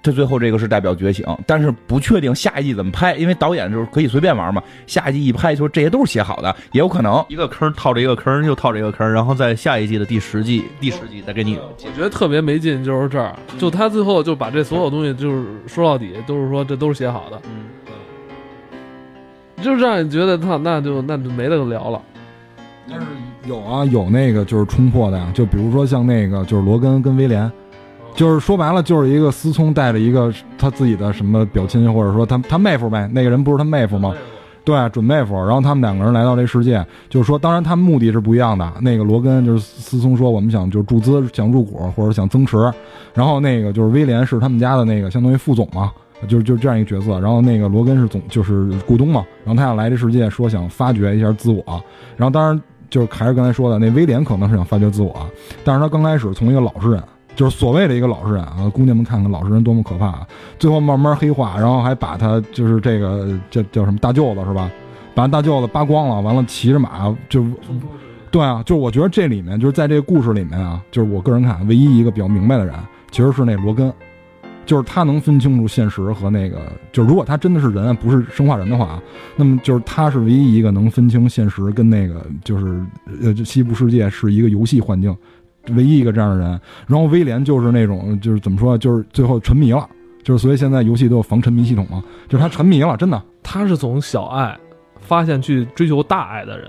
[0.03, 4.61] 他最后这个是代表觉醒，但是不确定下一季怎么拍，因为导演就是可以随便玩嘛。
[4.85, 11.55] 下一季一拍，说这些都是写好的，也有可能一个坑套着一个坑，又套着一个坑，然后在下一季的第十季，第十季再给你。
[11.55, 17.63] 我觉得特别没劲，就是这儿，就他最后就把这所有东西，就是说到底都是说这都是写好的，嗯，
[19.63, 22.01] 就是让你觉得他那就那就没得聊了。
[22.89, 23.07] 但是
[23.45, 27.49] 有啊，有那个就是冲破的呀，就比如说像那个就是罗根跟威廉。
[28.15, 33.10] 就是说白了，就是一个思聪带着一个他自己的什么表亲，或者说他他妹夫呗。
[33.12, 34.13] 那个人不是他妹夫吗？
[34.63, 35.34] 对，准妹夫。
[35.36, 38.71] 然后他们两个人来到这世界，就是说，当然他们目的是不一样的。
[38.82, 42.58] 那个罗根就是思聪说，我们想就是注资，想入股或者想增持。
[43.13, 45.91] 然后那个就是威廉是他们家的那个相当于副总嘛，
[46.28, 47.19] 就是就是这样一个角色。
[47.19, 49.26] 然后那个罗根是总就是股东嘛。
[49.43, 51.63] 然后他想来这世界，说想发掘一下自我。
[52.15, 55.13] 然后当然就是还是刚才说的，那威廉可能是想发掘自我，
[55.65, 57.04] 但是他刚开始从一个老实人。
[57.35, 60.27] 就是所谓的一个老实人啊，姑娘们看看老实人多么可怕啊！
[60.59, 64.69] 最后慢慢黑化，然后还把他就是这个叫叫什么大舅子是吧？
[65.15, 67.45] 把大舅子扒光了，完了骑着马就，
[68.31, 72.75] 对啊，就是我觉得这里面就是在这个故事里面啊，就是我个人看唯一一个比较明白的人，
[73.11, 73.91] 其实是那罗根，
[74.65, 79.01] 就是他能分清楚现实和那个，就如果他真的是人，不是生化人的话，
[79.35, 82.83] 那么就是他是唯一一个能分清现实跟那个就是
[83.21, 85.15] 呃西部世界是一个游戏环境。
[85.69, 86.49] 唯一一个这样的人，
[86.88, 89.88] 然后威廉就是那种，就是怎么说，就是最后沉迷了，
[90.23, 93.21] 就是所以现在游戏都有防沉迷系统嘛，就是他沉迷了，真的。
[93.41, 94.58] 他是从小爱
[94.99, 96.67] 发现去追求大爱的人，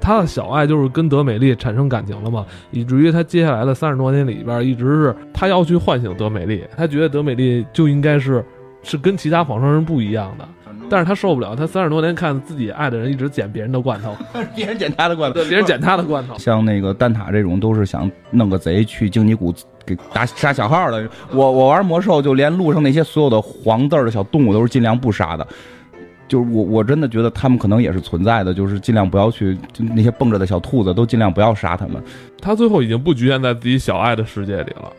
[0.00, 8.44] 他的小爱就是跟德美丽产生感情了嘛，以至于他接下来的三十多年里边，一直是他要去唤醒德美丽，他觉得德美丽就应该是
[8.82, 10.48] 是跟其他仿生人不一样的。
[10.94, 14.16] 但是他受不了，他三十多年看自己爱的人一直捡别人的罐头，
[14.54, 16.38] 别人捡他的罐头，对，别人捡他的罐头。
[16.38, 19.52] 像那个蛋塔这种，都是想弄个贼去荆棘谷
[19.84, 21.10] 给打杀小号的。
[21.32, 25.44] 我我玩魔兽，就连路上那些所有的黄字的小动物都是尽量不杀的。
[26.28, 32.00] 就是我我真的觉得他们可能也是存在的，就是尽量不要去，就那些蹦着的小兔子都尽量不要杀他们。
[32.40, 34.92] 他最后已经不局限在自己小爱的世界里了。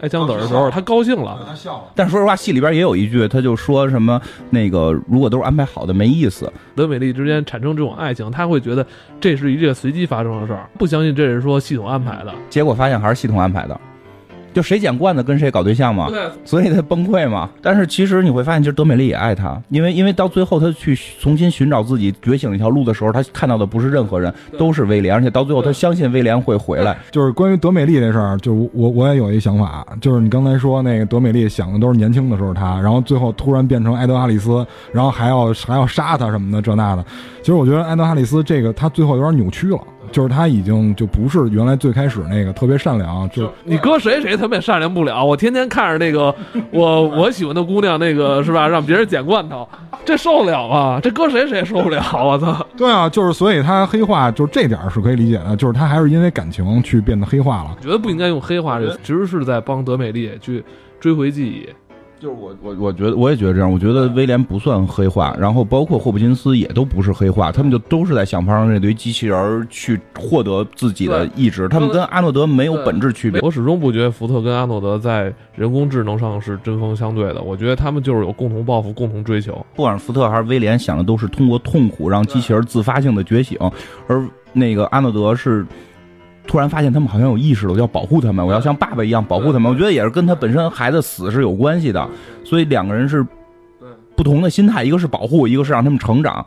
[0.00, 1.84] 挨枪子的时候，他高兴了，他笑了。
[1.94, 6.50] 但说实话，戏里边也有一句，他就说什么那个如果都是安排好的，没意思。
[6.74, 8.86] 德美丽之间产生这种爱情，他会觉得
[9.20, 12.32] 这是一件随机发生的事儿，不相信这是说系统安排的。
[12.48, 13.78] 结果发现还是系统安排的。
[14.52, 16.08] 就谁捡罐子跟谁搞对象嘛，
[16.44, 17.48] 所以他崩溃嘛。
[17.62, 26.96] 但是其实你会发现，其实德美丽也爱他，因为因为到最后他去重新寻找自己觉醒一条路的时候，他看到的不是任何人，都是威廉，而且到最后他相信威廉会回来。
[27.10, 37.04] 就是关于德美丽这事儿，就我我也有一想法，就是你刚才说那个德美丽想的都是年轻的时候他，然后最后突然变成埃德哈里斯，然后还要还要杀他什么的这那的。
[37.40, 39.78] 其实我觉得埃德哈里斯这个他最后有点扭曲了。
[40.10, 45.24] 就是他已经就不是原来最开始那个特别善良，就你搁谁谁他们也善良不了。
[45.24, 46.34] 我天天看着那个
[46.72, 48.66] 我我喜欢的姑娘，那个是吧？
[48.66, 49.68] 让别人捡罐头，
[50.04, 51.00] 这受得了吗？
[51.02, 52.02] 这搁谁谁受不了？
[52.12, 52.66] 我操！
[52.76, 55.56] 对啊，就是所以他黑化，就这点是可以理解的。
[55.56, 57.76] 就是他还是因为感情去变得黑化了。
[57.76, 60.64] 我觉得不应该用黑化这个，其实是在帮德美丽去
[60.98, 61.68] 追回记忆。
[62.20, 73.40] 就是我我我觉得我也觉得这样，我觉得威廉不算黑化，然后包括霍普金斯也都不是黑化，他们就都是在想方让这堆机器人去获得自己的意志，他们跟阿诺德没有本质区别。
[73.40, 79.64] 我始终不觉得福特跟阿诺德在人工智能上是针锋相对的，我觉得他们就是有共同抱负、共同追求。
[79.74, 83.58] 不管是福特还是威廉，想的都是通过痛苦让机器人自发性的觉醒，
[84.06, 85.64] 而那个阿诺德是。
[86.50, 89.70] 突然发现他们好像有意识了，我要保护他们，我要像爸爸一样保护他们。
[89.70, 92.04] 我觉得也是跟他本身孩子死是有关系的，
[92.44, 93.24] 所以两个人是
[94.16, 96.44] 不同的心态，一个是保护，一个是让他们成长。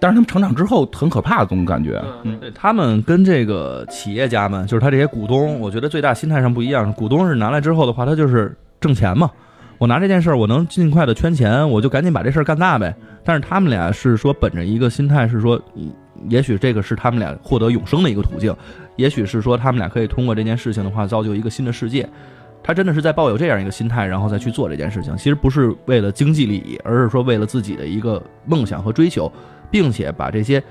[0.00, 2.02] 但是他们成长之后很可怕，总感觉。
[2.22, 6.90] 嗯，他们跟这个企业家们，就是他这些股东，我觉得最大心态上不一样。
[6.94, 9.30] 股东是拿来之后的话，他就是挣钱嘛。
[9.76, 12.94] 我拿这件事儿，我能尽快的圈钱，我就赶紧把这事儿干大呗。
[13.24, 15.60] 但是他们俩是说本着一个心态，是说，
[16.28, 18.54] 也许这个是他们俩获得永生的一个途径。
[19.02, 22.08] 也许是说他们俩可以通过这件事情的话，造就一个新的世界。
[22.62, 25.16] 他真的是在抱有这样一个心态，然后再去做这件事情。
[25.16, 29.30] 其实不是为了经济利益，而是说为了自己的一个梦想和追求，
[29.68, 30.62] 并且把这些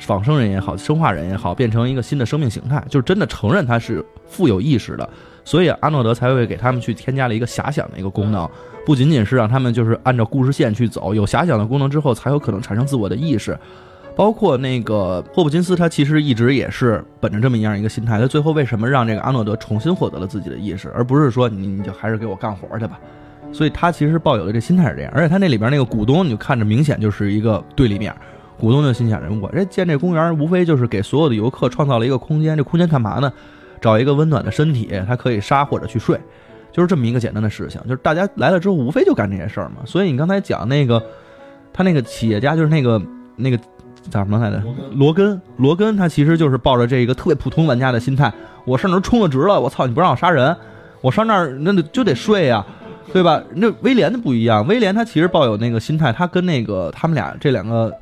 [0.00, 5.08] 仿生人也好、生化人也好，变成一个新的生命形态，就是真的承认他是富有意识的。
[5.42, 8.46] 所以阿诺德才会给他们去添加了一个遐想的一个功能，
[8.84, 13.58] 不仅仅是让他们就是按照故事线去走，有遐想的功能之后，才有可能产生自我的意识。
[14.16, 18.20] 包括那个霍普金斯，他其实一直也是本着这么一样一个心态。
[18.20, 22.98] 他最后为什么让这个阿诺德重新获得了自己的意识，而不是说你你就还是给我干活去吧？
[23.50, 25.10] 所以他其实抱有的这心态是这样。
[25.14, 28.14] 而且他那里边那个股东，你就看着明显就是一个对立面。
[28.58, 32.56] 股东就心想：人我这建这公园，无非就是给所有的游客创造了一个空间。
[32.56, 33.32] 这空间干嘛呢？
[33.80, 36.20] 找一个温暖的身体，他可以杀或者去睡，
[36.70, 37.80] 就是这么一个简单的事情。
[37.84, 39.76] 就是大家来了之后，无非就干这些事儿嘛。
[39.86, 41.02] 所以你刚才讲那个，
[41.72, 43.00] 他那个企业家就是那个
[43.36, 43.58] 那个。
[44.08, 44.62] 叫什么来着？
[44.94, 48.32] 罗根，罗根，他其实就是抱着这个特别普通玩家的心态，
[48.64, 50.56] 我上那充了值了，我操，你不让我杀人，
[51.00, 52.64] 我上那儿那就得睡呀，
[53.12, 53.42] 对吧？
[53.54, 57.92] 那威廉的不一样，威廉他其实抱有那个心态，他跟那个他们俩这两个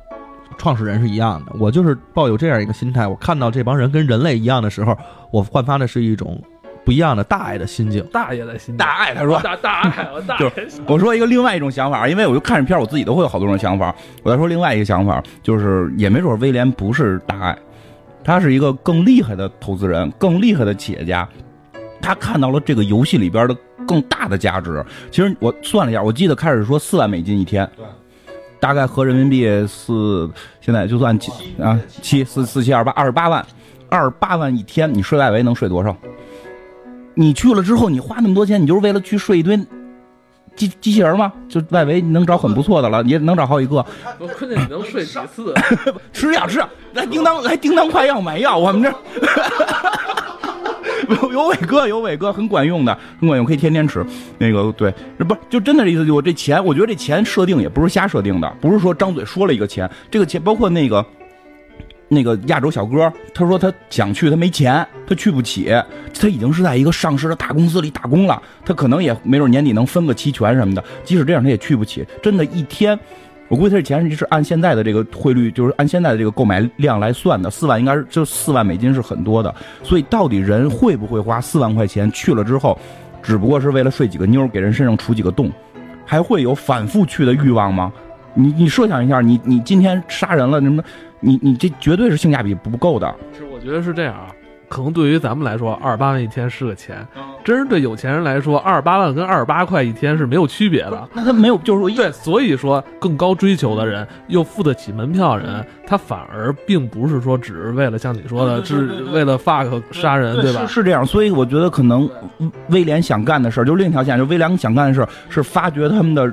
[0.57, 1.51] 创始人是一样的。
[1.59, 4.97] 我就是抱有这样一个心态，我看到这帮人跟人类一样的时候，
[5.31, 6.41] 我焕发的是一种。
[6.89, 8.03] 不一样的大爱的心境。
[8.11, 9.39] 大爷的心大爱，他说。
[9.41, 10.51] 大大爱，我大爷
[10.87, 13.95] 我说一个另外一种想法，因为我就看着片儿，我自己都会有好多种想法。
[14.23, 17.55] 我再说另外一个想法，就是也没准威廉不是大爱，
[18.23, 21.29] 他是一个更厉害的投资人，更厉害的企业家。
[22.01, 23.55] 他看到了这个游戏里边的
[23.87, 24.83] 更大的价值。
[25.11, 27.85] 其实我算了一下，我记得开始说四万美金一天，对，
[28.59, 30.27] 大概合人民币四，
[30.59, 33.45] 现在就算七啊七四四七二八二十八万，
[33.89, 35.95] 二十八万一天，你睡外围能睡多少？
[37.19, 39.57] 你去了之后，你花那么多钱，你就是为了去睡一堆
[40.55, 41.33] 机机器人吗？
[41.49, 43.85] 就外围你能找很不错的了，也能找好几个。
[44.19, 45.53] 我关键你能睡几次？
[46.13, 48.89] 吃药吃药，来叮当来叮当快药买药，我们这
[51.21, 54.01] 有有伟哥有伟哥很管用的，很管用，可以天天吃。
[54.37, 54.89] 那个对，
[55.27, 56.05] 不就真的这意思？
[56.05, 61.05] 就我这钱，我觉得这钱设定也不是瞎设定的，不是说张嘴说了一个钱，这个钱包括那个。
[62.11, 65.71] 那个亚洲小哥，他说他想去，他没钱，他去不起，
[66.19, 72.03] 他已经是在一个上市的大公司里打工了，他可能也没准年底能分个期权什么的，即使这样他也去不起。
[72.21, 72.99] 真的，一天，
[73.47, 79.53] 我估计他这钱是按现在的这个汇率，就是按现在的这个购买量来算的，四万应该是就四万美金是很多的。
[79.83, 82.75] 所以到底人会不会花四万块钱去了之后，
[83.21, 85.51] 只不过是为了睡几个妞，给人身上除几个洞，
[86.05, 87.93] 还会有反复去的欲望吗？
[88.33, 90.83] 你你设想一下，你你今天杀人了什么？
[91.19, 93.13] 你你这绝对是性价比不够的。
[93.37, 94.27] 是，我觉得是这样啊。
[94.67, 97.03] 可能对于咱们来说，二十八万一天是个钱，
[97.43, 101.09] 真是对有钱人来说，二十八万跟二十八块一天是没有区别的。
[101.11, 110.67] 那他没有，就是说，对，所以说更高追求的人又付得起门票人，他反而并不是说只是为了像你说的，是为了 fuck 杀人，对吧？
[110.67, 112.07] 是这样，所以我觉得可能
[112.67, 116.31] 威廉想干的事儿，就另一条线，就威廉想干的事儿是发掘他们的。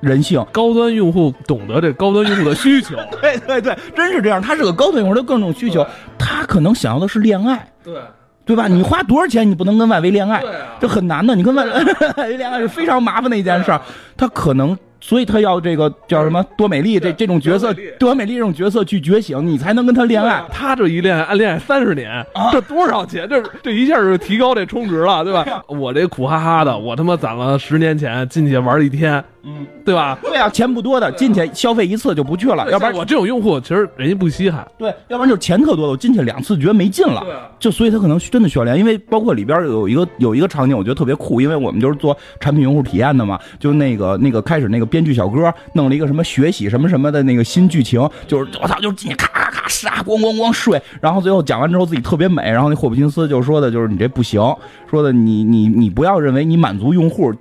[0.00, 4.40] 人性，高端用户懂得这高端用户的需求， 对对对，真是这样。
[4.40, 5.86] 他是个高端用户，他各种需求，
[6.18, 7.94] 他可能想要的是恋爱，对
[8.44, 8.66] 对吧？
[8.66, 11.34] 你花多少钱，你不能跟外围恋爱，对这很难的。
[11.34, 11.64] 你跟 外
[12.16, 13.80] 围恋爱是非常麻烦的一件事儿，
[14.16, 14.76] 他可能。
[15.02, 20.44] 所以他要这个叫什么多美丽这这种角色，多美丽这种角色去觉醒，你才能跟他恋爱。
[20.52, 23.26] 他这一恋爱，暗恋爱三十年，这多少钱？
[23.26, 25.64] 这这一下就提高这充值了，对吧？
[25.68, 30.18] 我这苦哈哈的，我他妈攒了十年钱进去玩一天，嗯，对吧？
[30.22, 34.66] 对啊，钱不多的进去消费一次就不去了，要不然我这种用户其实人家不稀罕。
[34.78, 45.40] 对，要不然就是钱特多的，我进去两次觉得没劲了，就所以他可能真的需要练，因为包括里边有一个有一个场景，我觉得特别酷，因为我们就是做产品用户体验的嘛，就那个那个开始那个编剧小哥。
[45.72, 54.40] 弄了一个什么学习什么什么的那个新剧情，就是我操，就是进去咔咔咔杀，咣咣咣睡，然后最后讲完之后自己特别美，然后那霍普金斯就说的就是你这不行，
[54.90, 57.32] 说的你你你不要认为你满足用户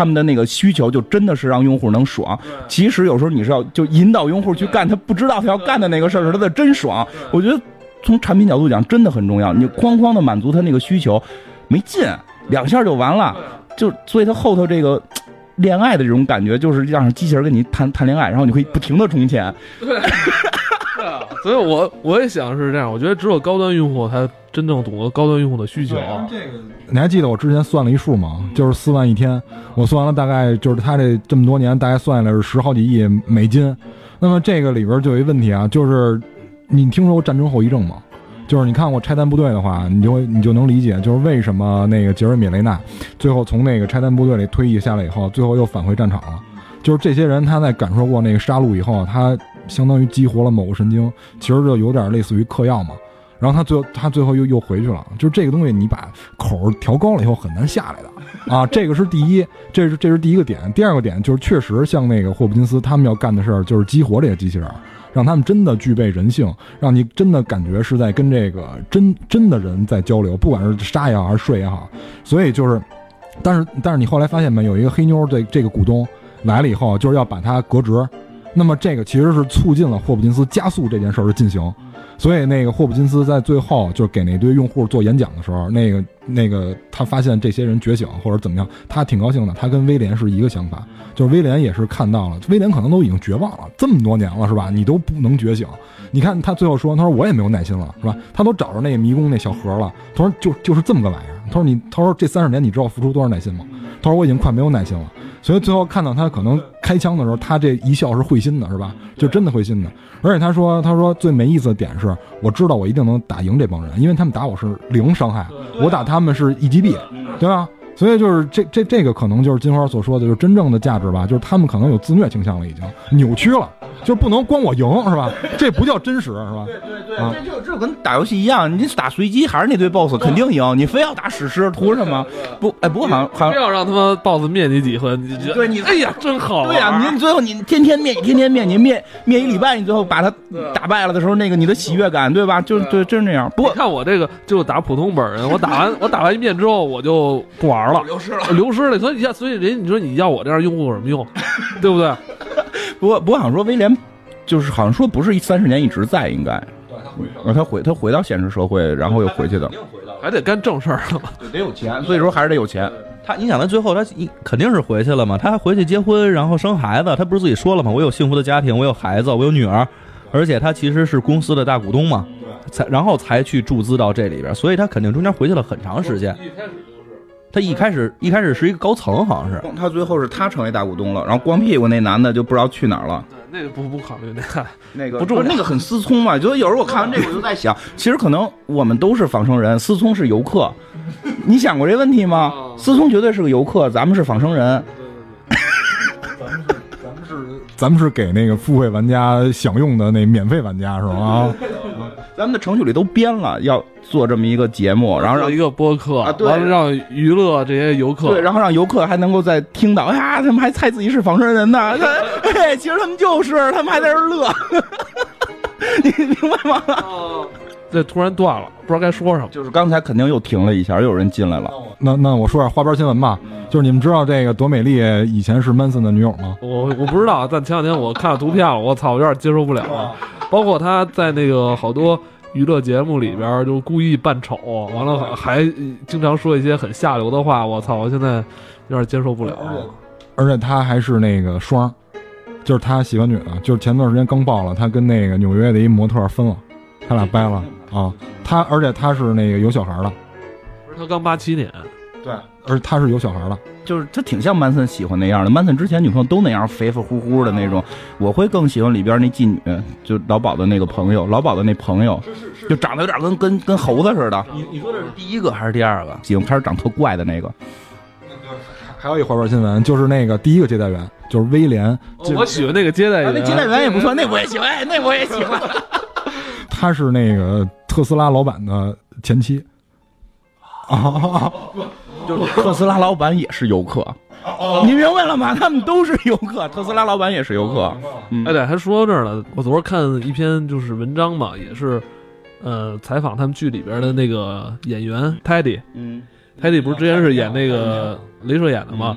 [0.00, 7.06] 他们的那个需求就真的是让用户能爽，其实有时候你是要就引导用户去干他不知道他要干的那个事儿是他的真爽。
[7.30, 7.60] 我觉得
[8.02, 11.22] 从产品角度讲真的很重要，你哐哐的满足他那个需求
[11.68, 12.02] 没劲，
[12.48, 13.36] 两下就完了，
[13.76, 15.02] 就所以他后头这个。
[15.56, 19.54] 恋爱的这种感觉，就是让机器人跟你谈谈恋爱，然后你可以不停的充钱。
[19.78, 20.00] 对
[21.04, 22.90] 啊， 所以我我也想是这样。
[22.90, 25.96] 我觉得只有高端用户才真正懂得高端用户的需求。
[26.30, 26.58] 这个
[26.88, 28.40] 你还记得我之前算了一数吗？
[28.54, 29.40] 就是四万一天，
[29.74, 33.76] 我算完了大概就是他这这么多年大概算下来是十好几亿美金。
[34.18, 36.20] 那么这个里边就有一问题啊，就是
[36.68, 37.96] 你听说过战争后遗症吗？
[38.46, 42.76] 就是你看过拆弹部队的话，你就会你就能理解，就是为什么那个杰瑞米雷纳
[43.16, 46.40] 最后从那个拆弹部队里退役下来以后，最后又返回战场了。
[46.82, 49.38] 就是这些人他在感受过那个杀戮以后，他
[49.70, 52.90] 相当于激活了某个神经，其实就有点类似于嗑药嘛。
[53.38, 55.02] 然后他最后他最后又又回去了。
[55.18, 58.66] 就是这个东西，你把口调高了以后很难下来的啊。
[58.70, 60.70] 这个是第一，这是这是第一个点。
[60.74, 64.70] 第二个点就是确实像那个霍普金斯他们要干的事儿，就是激活这些机器人。
[65.12, 71.88] 让他们真的具备人性，让你真的感觉是在跟这个真真的人在交流，不管是杀也好还是睡也好。
[72.22, 72.80] 所以就是，
[73.42, 76.06] 但是但是你后来发现没，有一个黑妞这这个股东
[76.44, 77.90] 来了以后，就是要把它革职。
[78.54, 81.72] 那么这个其实是促进了霍普金斯加速这件事儿的进行。
[82.18, 89.54] 所以那个霍普金斯在最后就是给那堆用户做演讲的时候，那个那个他发现这些人觉醒或者怎么样，他挺高兴的。
[89.54, 90.86] 他跟威廉是一个想法。
[91.14, 94.70] 就是威廉也是看到了，威廉可能都已经绝望了，这么多年了是吧？
[94.70, 95.66] 你都不能觉醒，
[96.12, 98.16] 你看他最后说，他说我也没有耐心了是吧？
[98.32, 101.40] 他都找着那个迷宫那小盒了，他说就就是这么个玩意儿。
[101.48, 103.66] 他说你，他说这三十年你知道付出多少耐心吗？
[104.00, 105.12] 他说我已经快没有耐心了。
[105.42, 108.94] 所以最后看到他可能开枪的时候，他这一笑是会心的，是吧？
[109.16, 109.90] 就真的会心的。
[110.22, 115.46] 而且他说，他说最没意思的点是，我知道我一定能打赢这帮人，因为他们打我是零伤害，
[115.80, 116.94] 我打他们是一击毙，
[117.38, 117.68] 对吧？
[118.00, 123.68] 所以就是这这这个可能就是金花所说的，就是真正的价值吧，就是他们可能有自虐倾向了，已经扭曲了，
[124.02, 125.30] 就是不能光我赢是吧？
[125.58, 126.64] 这不叫真实是吧？
[126.64, 132.24] 对对对这就这就跟打游戏一样，你打随机还是那堆 BOSS 肯定赢，你非要打史诗图什么？
[132.58, 133.50] 不，哎，不过好像好像。
[133.52, 140.32] 非要让他们 BOSS 灭你几回，你就对你哎呀，真好对呀、您最后你天天灭，天天灭，你灭灭一礼拜，你最后把他
[140.72, 142.62] 打败了的时候，那个你的喜悦感，对吧？
[142.62, 143.52] 就是对，真是那样。
[143.54, 148.40] 不你过看我这个就打普通本人，我打完我打完一遍之后我就不玩了，流失了。
[148.52, 148.98] 流失了。
[148.98, 151.26] 所以你要所以人你说你要我这样用户有什么用，
[151.80, 152.14] 对不对？
[152.98, 153.96] 不过不过好像说威廉，
[154.46, 156.62] 就是好像说不是三十年一直在，应该。
[157.44, 159.70] 呃他回他回到现实社会，然后又回去的，
[160.22, 161.30] 还得干正事儿了嘛。
[161.52, 162.90] 得有钱，所以说还是得有钱。
[163.24, 165.36] 他，你想他最后他一肯定是回去了嘛？
[165.36, 167.14] 他还回去结婚，然后生孩子。
[167.16, 167.90] 他不是自己说了吗？
[167.90, 169.86] 我有幸福的家庭，我有孩子，我有女儿，
[170.30, 172.26] 而且他其实是公司的大股东嘛，
[172.70, 176.34] 才然后才去注资到这里边，所以他肯定中间回去了很长时间。
[176.40, 176.89] 一开始就是
[177.52, 179.62] 他一开始一开始是一个高层，好像是。
[179.76, 183.24] 他最后是他成为大股东了，然后光屁股那男的就不知道去哪儿了。
[183.28, 190.72] 对那个不不考虑那个， 那个不重要那个很思聪嘛，就有时候我看完这个我就在想，其实可能我们都是仿生人，思聪是游客。
[191.44, 192.52] 你想过这问题吗？
[192.54, 194.82] 哦思聪绝对是个游客，咱们是仿生人。
[197.76, 201.52] 咱们是给那个付费玩家享用的那免费玩家是吗？
[202.40, 206.48] 咱们的程序里都编了，要做这么一个节目，然后让一个播客，啊对。
[206.48, 211.98] 完了让娱乐这些游客，对，然后让游客还能够在听到，哎呀，他们还猜自己是仿生人呢，
[212.42, 214.48] 哎，其实他们就是，他们还在这儿乐，
[216.02, 216.82] 你明白吗？
[217.04, 217.46] 哦
[217.90, 219.48] 这突然断了，不知道该说什么。
[219.50, 221.70] 就是刚才肯定又停了一下，又有人进来了。
[221.98, 223.38] 那那我说点花边新闻吧，
[223.68, 224.96] 就是你们知道这个朵美丽
[225.30, 226.56] 以前是曼森的女友吗？
[226.62, 230.12] 我我不知道，但前两天我看了图片了，我操，我有点接受不了了。
[230.50, 232.18] 包括他在那个好多
[232.54, 234.56] 娱乐节目里边，就故意扮丑，
[234.94, 235.72] 完了还还
[236.06, 238.42] 经常说一些很下流的话，我操，我现在
[238.88, 239.56] 有点接受不了。
[240.36, 241.92] 而且他还是那个双，
[242.64, 246.56] 就是他喜欢女的，就是前段时间刚爆了，他跟那个纽约的一模特分了，
[247.06, 247.62] 他俩掰了
[247.92, 248.12] 啊。
[248.44, 250.10] 他而且他是那个有小孩的，
[250.86, 251.72] 不是他刚八七年，
[252.24, 252.32] 对，
[252.66, 253.58] 而且他是有小孩的。
[253.82, 257.82] 就是他挺像曼森喜欢那样的，曼森之前女朋友都那样肥肥乎乎的那种，
[258.18, 259.60] 我会更喜欢里边那妓女，
[260.04, 262.22] 就老鸨的那个朋友，老鸨的那朋友，
[262.68, 266.16] 就长得有点跟跟跟猴子似的，你你说这是第一个还是第二个？
[266.22, 267.50] 喜欢开始长特怪的那个。
[268.98, 275.60] 还有一花边新闻，就是那个第一个接待员，就是威廉，就我喜欢那个接待啊，员，那接待员也不错，那我也喜欢，哎，那我也喜欢。
[276.68, 277.66] 他是那个
[278.00, 279.62] 特斯拉老板的前妻。
[280.88, 281.52] 啊，
[282.26, 284.02] 就是特斯拉老板也是游客，
[284.86, 285.54] 你明白了吗？
[285.54, 287.94] 他们都是游客，特斯拉老板也是游客。
[288.30, 289.44] 嗯哎，对，还说到这儿了。
[289.54, 292.02] 我昨儿看一篇就是文章嘛，也是，
[292.62, 295.78] 呃，采访他们剧里边的那个演员泰迪。
[295.92, 296.22] 嗯
[296.58, 299.14] 泰迪不是之前是演那个镭射眼的嘛，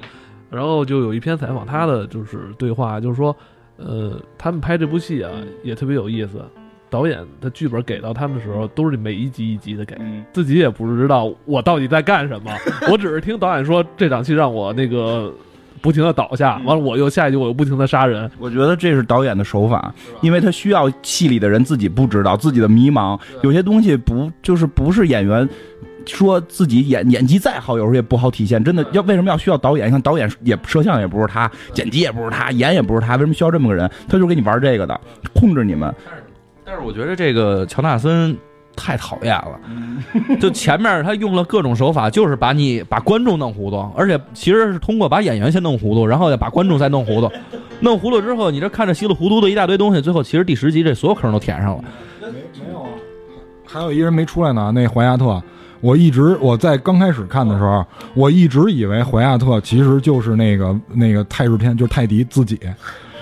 [0.49, 3.33] 然后就有一篇采访他的就是对话，就是说，
[3.77, 5.31] 呃，他们拍这部戏啊
[5.63, 6.45] 也特别有意思。
[6.93, 12.51] 导演的剧本给到他们的时候，都是每一集一集的给，嗯自己也不知道我到底在干什么，
[12.91, 15.33] 我只是听导演说这场戏让我那个
[15.81, 19.91] 不停的倒下，完了我又下一集我又不停的杀人，我觉得这是导演的手法，
[20.21, 25.49] 因为他需要戏里的人自己不知道自己的迷茫，有些东西不就是不是演员
[26.05, 28.63] 说自己演演技再好，有时候也不好体现。
[28.63, 29.87] 真的要为什么要需要导演？
[29.87, 33.89] 你看导演也摄像也不是他，剪辑也不是他，演也不是他，为什么需要这么个人？
[34.07, 34.99] 他就是给你玩这个的，
[35.33, 35.93] 控制你们。
[36.65, 38.37] 但是我觉得这个乔纳森
[38.75, 39.59] 太讨厌了，
[40.39, 47.31] 就前面他用了各种手法，就是把你把观众弄糊涂，而且其实是通过把演员先弄糊涂，然后再把观众再弄糊涂，
[47.81, 51.83] 弄糊涂之后，你这看着稀里糊涂的一大堆东西，最后其实第十集这所有坑都填上了。
[52.21, 52.89] 没没有啊
[53.65, 55.41] 还有一人没出来呢，那怀亚特。
[55.81, 62.57] 我一直我在刚开始看的时候，我一直以为怀亚特其实就是那个那个泰日片，就是泰迪自己。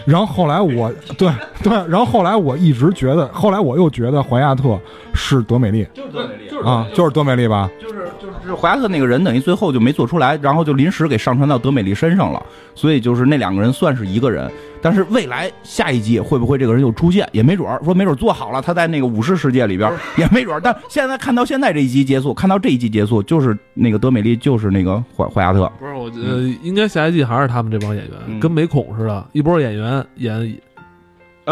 [0.05, 1.29] 然后后来我对
[1.63, 4.79] 对，然后后来我一直觉得，后来我又觉得怀亚特
[5.13, 7.69] 是德美丽就是德美丽，啊，就是德美丽吧？
[7.79, 12.41] 就是就是就是怀亚特那个人，等于最后就没做出来，然后就临时给上传到德美丽身上了，
[12.75, 14.49] 所以就是那两个人算是一个人。
[14.81, 17.79] 但是未来下一季会不会这个人又出现，也没准儿。
[17.83, 20.59] 说没准儿做好了，他在那个武士世界里边也没准儿。
[20.59, 25.71] 但现在看到现在这一集结束，看到这一集结束，就是那个德美丽就是那个怀怀亚特。
[25.79, 30.57] 不是我呃，应该下一季还是他们这帮演员，嗯跟美恐似的，一波演员演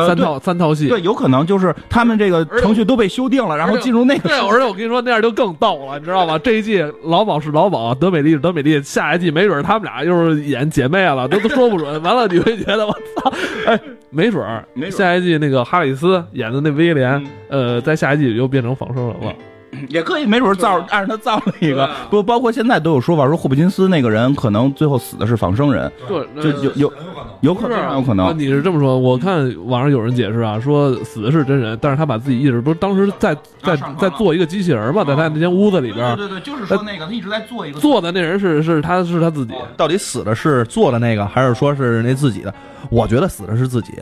[0.07, 0.87] 三套、三套戏。
[0.87, 6.37] 对，有可能就是他们这个程序都被修订了，然后进入那个对，世界而且我跟你说，那样就更逗了，你知道吗？
[6.39, 11.89] 这一季老鸨是老鸨，德美丽是德美丽，下一季没准他们俩又是演姐妹了，都都说不准。
[12.03, 13.33] 完了，你会觉得我操，
[13.65, 13.79] 哎，
[14.09, 17.11] 没准儿没准下一季那个哈里斯演的那威廉，
[17.49, 19.33] 嗯呃，在下一季又变成仿生人了。
[19.89, 21.89] 也可以，没准造按着他造了一个。
[22.09, 26.93] 不，包括现在都有说法说霍普金斯那个人可能最后死的是仿生人，对，就有有
[27.41, 28.39] 有可能有可啊能。
[28.39, 28.97] 你是这么说？
[28.97, 42.53] 我看网上有人解释啊，说死的是真人，但是他把自己意识不是当时在在在做一个机器人嘛，在他那间屋子里边对对对，就是说那个他一直在做一个做的那人是是他是他自己，到底死的是做的那个，还是说是那自己的？
[42.89, 43.93] 我觉得死的是自己。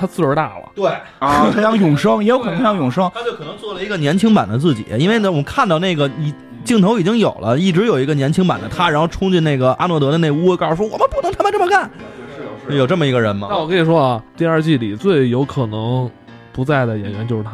[0.00, 0.70] 他岁数大了。
[0.74, 0.88] 对，
[1.18, 3.10] 啊， 他想永生，也有可能他想永生。
[3.14, 6.32] 他就可能做了一个年轻版的自己，因为呢，我们看到那个你
[6.64, 11.90] 镜头已经有了，一直有一个年轻版的他，然后冲进那个阿诺德的那屋，告诉说我们不能他妈这么干。
[12.68, 13.48] 有这么一个人吗？
[13.50, 16.08] 那我跟你说啊，第二季里最有可能
[16.52, 17.50] 不在的演员就是他，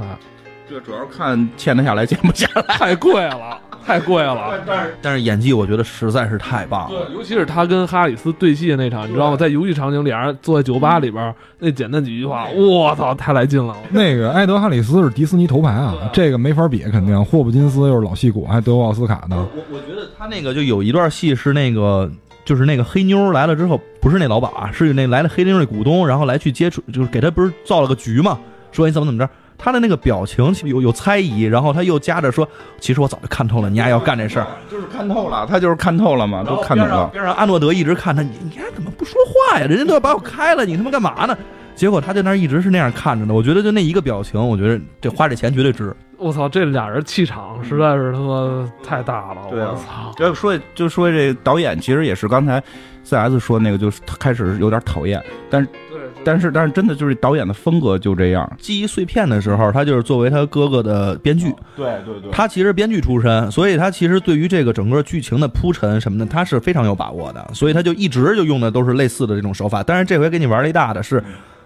[0.69, 2.63] 这主要看欠得下来欠不下来。
[2.77, 4.61] 太贵了，太贵了。
[5.01, 7.07] 但是演技我觉得实在是太棒了。
[7.07, 9.37] 对，尤其是他跟哈里斯对戏的那场，你知道吗？
[9.37, 13.77] 在游戏场景，俩人坐在酒吧里边，那简单几句话，我操，太来劲了。
[13.91, 17.25] 那个埃德哈里斯是迪士尼头牌啊，这个没法比，肯定。
[17.25, 19.47] 霍普金斯又是老戏骨，还得过奥斯卡呢。
[19.55, 22.11] 我我觉得他那个就有一段戏是那个，
[22.45, 28.39] 就是那个黑妞来了之后，不是那老板啊，是那来了黑妞那股东，然后来去接触，就是给他不是造了个局嘛，
[28.73, 29.31] 说你怎么怎么着。
[29.59, 32.47] 他的那个表情有有猜疑，然后他又夹着说
[32.81, 34.47] ：“其实我早就看透了，你丫要干这事儿。
[34.71, 37.09] 就是看透了，他就是看透了嘛，”都看懂了。
[37.13, 39.67] 边上阿诺德一直看他，你你丫怎么不说话呀？
[39.67, 41.37] 人家都要把我开了，你他妈干嘛呢？
[41.75, 43.35] 结果他在那儿一直是那样看着呢。
[43.35, 45.95] 我觉得就那一个表情，我觉得这花这钱绝对值。
[46.17, 49.43] 我操，这俩人气场实在是他妈太大了。
[49.51, 52.63] 对啊我操，要说就说这导演，其实也是刚才
[53.05, 55.86] CS 说那个，就是他开始有点讨厌，但是对，
[56.27, 58.51] 但是但是真的就是导演的风格就这样。
[58.59, 62.33] 记忆碎片的时候，他就是作为他哥哥的编剧，对对对。
[62.33, 69.85] 他其实编剧出身，所以他其实对于这个整个剧情的铺陈什么的，他是非常有把握的，所以他就一直就用的都是类似的这种手法。
[69.85, 71.23] 但是这回给你玩了一大的是，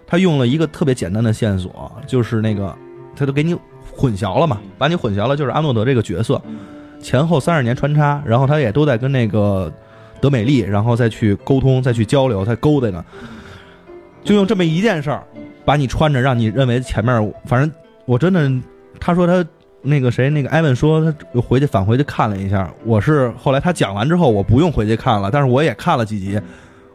[0.06, 2.76] 他用了一个特别简单的线索，就是那个
[3.16, 3.56] 他都给你
[3.90, 6.40] 混淆了嘛，把你混淆了，就是阿诺德这个角色。
[7.02, 9.72] 前后三十年穿插，然后他也都在跟那个
[10.20, 13.02] 德美丽，然后再去沟通，再去交流，再勾搭呢，
[14.22, 15.22] 就用这么一件事儿
[15.64, 17.70] 把你穿着，让你认为前面反正
[18.04, 18.50] 我真的，
[18.98, 19.44] 他说他
[19.82, 22.70] 那个谁，那个艾文说他又回去返回去看了一下。
[22.84, 26.40] 我是后来他讲完之后，我不用回去看了，但是我也看了几集，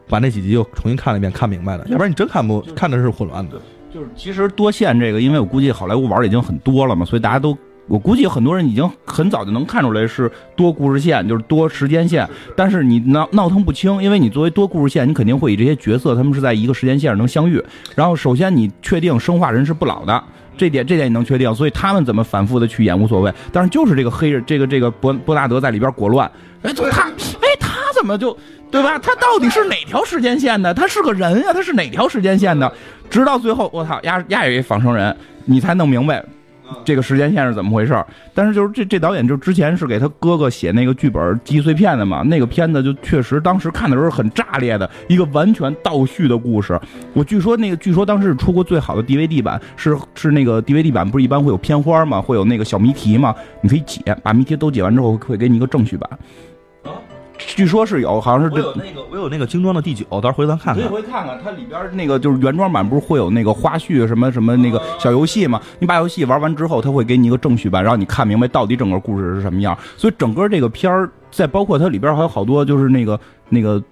[0.08, 1.84] 把那几集又重新看了一遍，看明白了。
[1.88, 3.60] 要不然你真看不看的是混乱的。
[3.92, 7.56] 就是其实多线这个，因为我估计好莱坞玩的已经很多了嘛，所以大家都。
[7.88, 12.28] 我估计很多人已经很早就能看出来是多故事线，就是多时间线。
[12.56, 17.62] 但是你闹闹腾不清，因为你作为多故事线，你肯定会以这些角色他们是在一个时间线上能相遇。
[17.94, 20.22] 然后首先你确定生化人是不老的，
[20.56, 23.32] 这点这点你能确定，所以他们怎么反复的去演无所谓。
[23.52, 26.30] 但是就是这个黑人，这个这个伯伯纳德在里边裹乱，
[26.62, 28.36] 哎，他哎他怎么就
[28.68, 28.98] 对吧？
[28.98, 30.74] 他到底是哪条时间线的？
[30.74, 32.70] 他是个人呀、他是哪条时间线的？
[33.08, 36.24] 直到最后，我操，压压有一仿生人，你才弄明白
[36.84, 38.04] 这个时间线是怎么回事。
[38.34, 46.78] 但是就是这这导演就之前是给他哥哥写那个剧本记忆碎片的嘛，那个片子就确实当时看的时候很炸裂的一个完全倒叙的故事。
[47.12, 56.08] 我据说那个据说当时是出过最好的 DVD 版，是是那个 DVD 版不是一般会有片花嘛，会有那个小谜题嘛，你可以解，把谜题都解完之后会给你一个正序版。
[57.54, 60.92] 据说是有，好像是这我有那个我有那个精装的第九，到时候回头咱看可以看。
[60.92, 65.60] 回去看看，它里边那个就是原装版，不是会有那个花絮什么什么那个小游戏嘛？
[65.78, 69.76] 你把游戏玩完之后，它会给你一个正序版，让你看明白到底整个故事是什么样。
[69.96, 73.18] 所以整个这个片儿，再包括它里边还有好多就是那个
[73.48, 73.82] 那个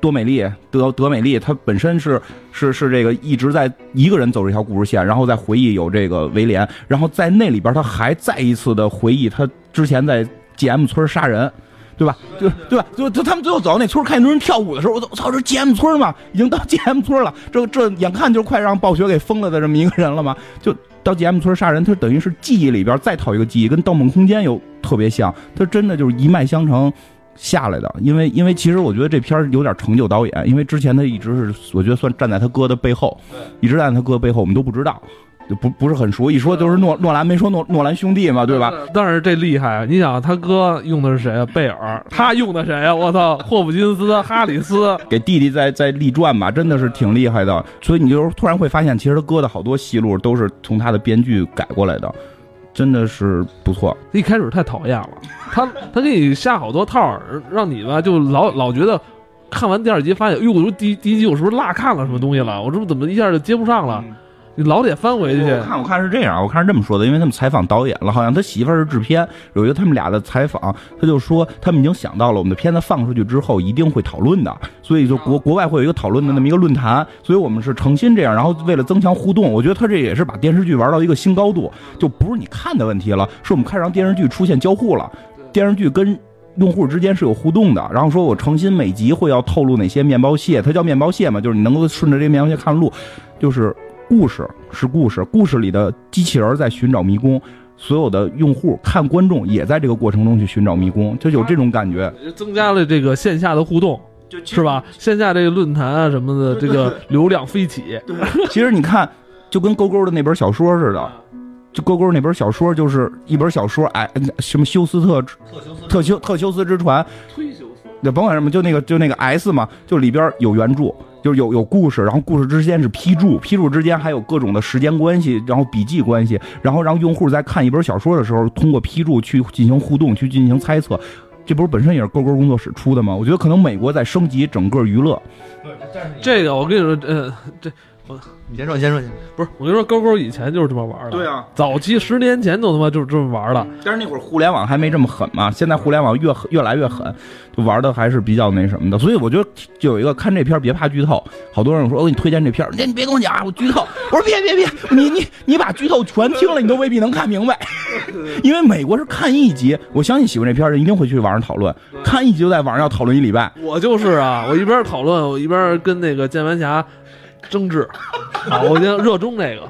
[0.00, 2.20] 多美丽德德美丽，她本身是
[2.52, 10.24] 是是这个一直在一个人走这条故事线，然后再回忆有这个威廉，然后在那里边他还再一次的回忆他之前在
[10.56, 11.50] GM 村杀人。
[11.98, 12.16] 对吧？
[12.40, 12.86] 就对吧？
[12.96, 26.92] 就就他们最后走到那村，看见那人跳舞的时候，我操，我操，这 GM 村嘛，已经到 GM 村了，这这眼看就快让暴雪给封了的这么一个人了嘛，就到 GM 村杀人，他等于是记忆里边再套一个记忆，跟《盗梦空间》有特别像，他真的就是一脉相承
[27.34, 27.92] 下来的。
[28.00, 33.18] 因为因为其实我觉得这片儿有点成就导演，因为之前他一直是我觉得算站在他哥的背后，
[33.60, 35.02] 一直站在他哥背后，我们都不知道。
[35.48, 38.72] 就不不是很熟，一说就是诺诺兰，没说诺诺兰兄弟嘛，对吧？？
[38.92, 41.46] 但是这厉害，你想他哥用的是谁啊？
[41.46, 42.94] 贝尔，他用的谁啊？
[42.94, 47.64] 我操，霍普金斯、哈里斯，给弟弟在在立传吧，真的是挺厉害的。
[47.80, 52.14] 所以你就突然会发现，其实他哥的好多戏路都是从他的编剧改过来的，
[52.74, 53.96] 真的是不错。
[54.12, 55.08] 一开始太讨厌了，
[55.50, 57.18] 他他给你下好多套，
[57.50, 59.00] 让你吧就老老觉得。
[59.50, 62.60] 看完第二集，发现，哎呦，我说第第一集我是不是落看了什么东西了？
[62.60, 64.04] 我这不怎么一下就接不上了？
[64.58, 65.42] 你老得翻回去。
[65.44, 74.52] 我看我看是这样，我看是这么说的，因为他们采访导演了，好像他媳妇儿是制片，有一个他们俩的采访，他就说他们已经想到了我们的片子放出去之后一定会讨论的，
[74.82, 85.08] 所以就国国外会有一个讨论的那么一个论坛，所以我们是诚心这样，然后为了增强互动，我觉得他这也是把电视剧玩到一个新高度，就不是你看的问题了，是我们开始让电视剧出现交互了，
[85.52, 86.18] 电视剧跟。
[86.56, 92.92] 用户之间是有互动的，然后说我诚心每集会要透露哪些面包屑，它叫面包屑嘛，就是你能够顺着这面包屑看路，
[93.38, 93.72] 就是
[94.08, 97.40] 故事是故事，故事里的机器人在寻找迷宫，
[97.76, 104.00] 所有的用户看观众也在这个过程中去寻找迷宫，就有这种感觉，增加了这个线下的互动，
[104.44, 104.82] 是吧？
[104.98, 108.00] 线下这个论坛啊什么的，这个流量飞起。
[108.50, 109.08] 其实你看，
[109.50, 111.12] 就跟勾勾的那本小说似的。
[111.70, 115.22] 就勾勾那本小说就是一本小说，哎，什么休斯特
[115.86, 116.36] 特修特。
[116.36, 117.04] 修斯之船，
[117.36, 120.92] 忒修斯，那甭管什么，就那个就那个 S 嘛，就里边有原著，
[121.22, 130.98] 就是有有故事，然后故事之间是批注，批注之间还有各种的时间关系，然后笔记关系，然后让用户在看一本小说的时候，通过批注去进行互动，去进行猜测。
[131.44, 133.14] 这不是本身也是勾勾工作室出的吗？
[133.14, 135.20] 我觉得可能美国在升级整个娱乐。
[136.20, 137.70] 这个我跟你说，呃，这。
[138.50, 139.00] 你先说，你先说，
[139.36, 141.10] 不是，我跟你说，勾勾以前就是这么玩的。
[141.10, 143.66] 对啊，早期十年前都他妈就是这么玩的。
[143.84, 147.14] 但是那会儿互联网还没这么狠嘛，现在互联网越越来越狠，
[147.56, 148.98] 就玩的还是比较那什么的。
[148.98, 149.46] 所以我觉得
[149.78, 153.86] 就有一个看这片别怕剧透，好多人说我给你推荐这片你你别跟我讲啊我剧透。
[154.10, 157.58] 我说别别别，你你你把剧透全听了，你都未必能看明白。
[158.42, 163.52] 因为美国是看一集，我相信喜欢这片人一定会去网上讨论，看一集就在网上要讨论一礼拜。
[163.60, 166.82] 我就是啊，我一边讨论，我一边跟那个键盘侠。
[167.48, 167.88] 争执
[168.50, 168.62] 啊！
[168.62, 169.68] 我就热衷这个，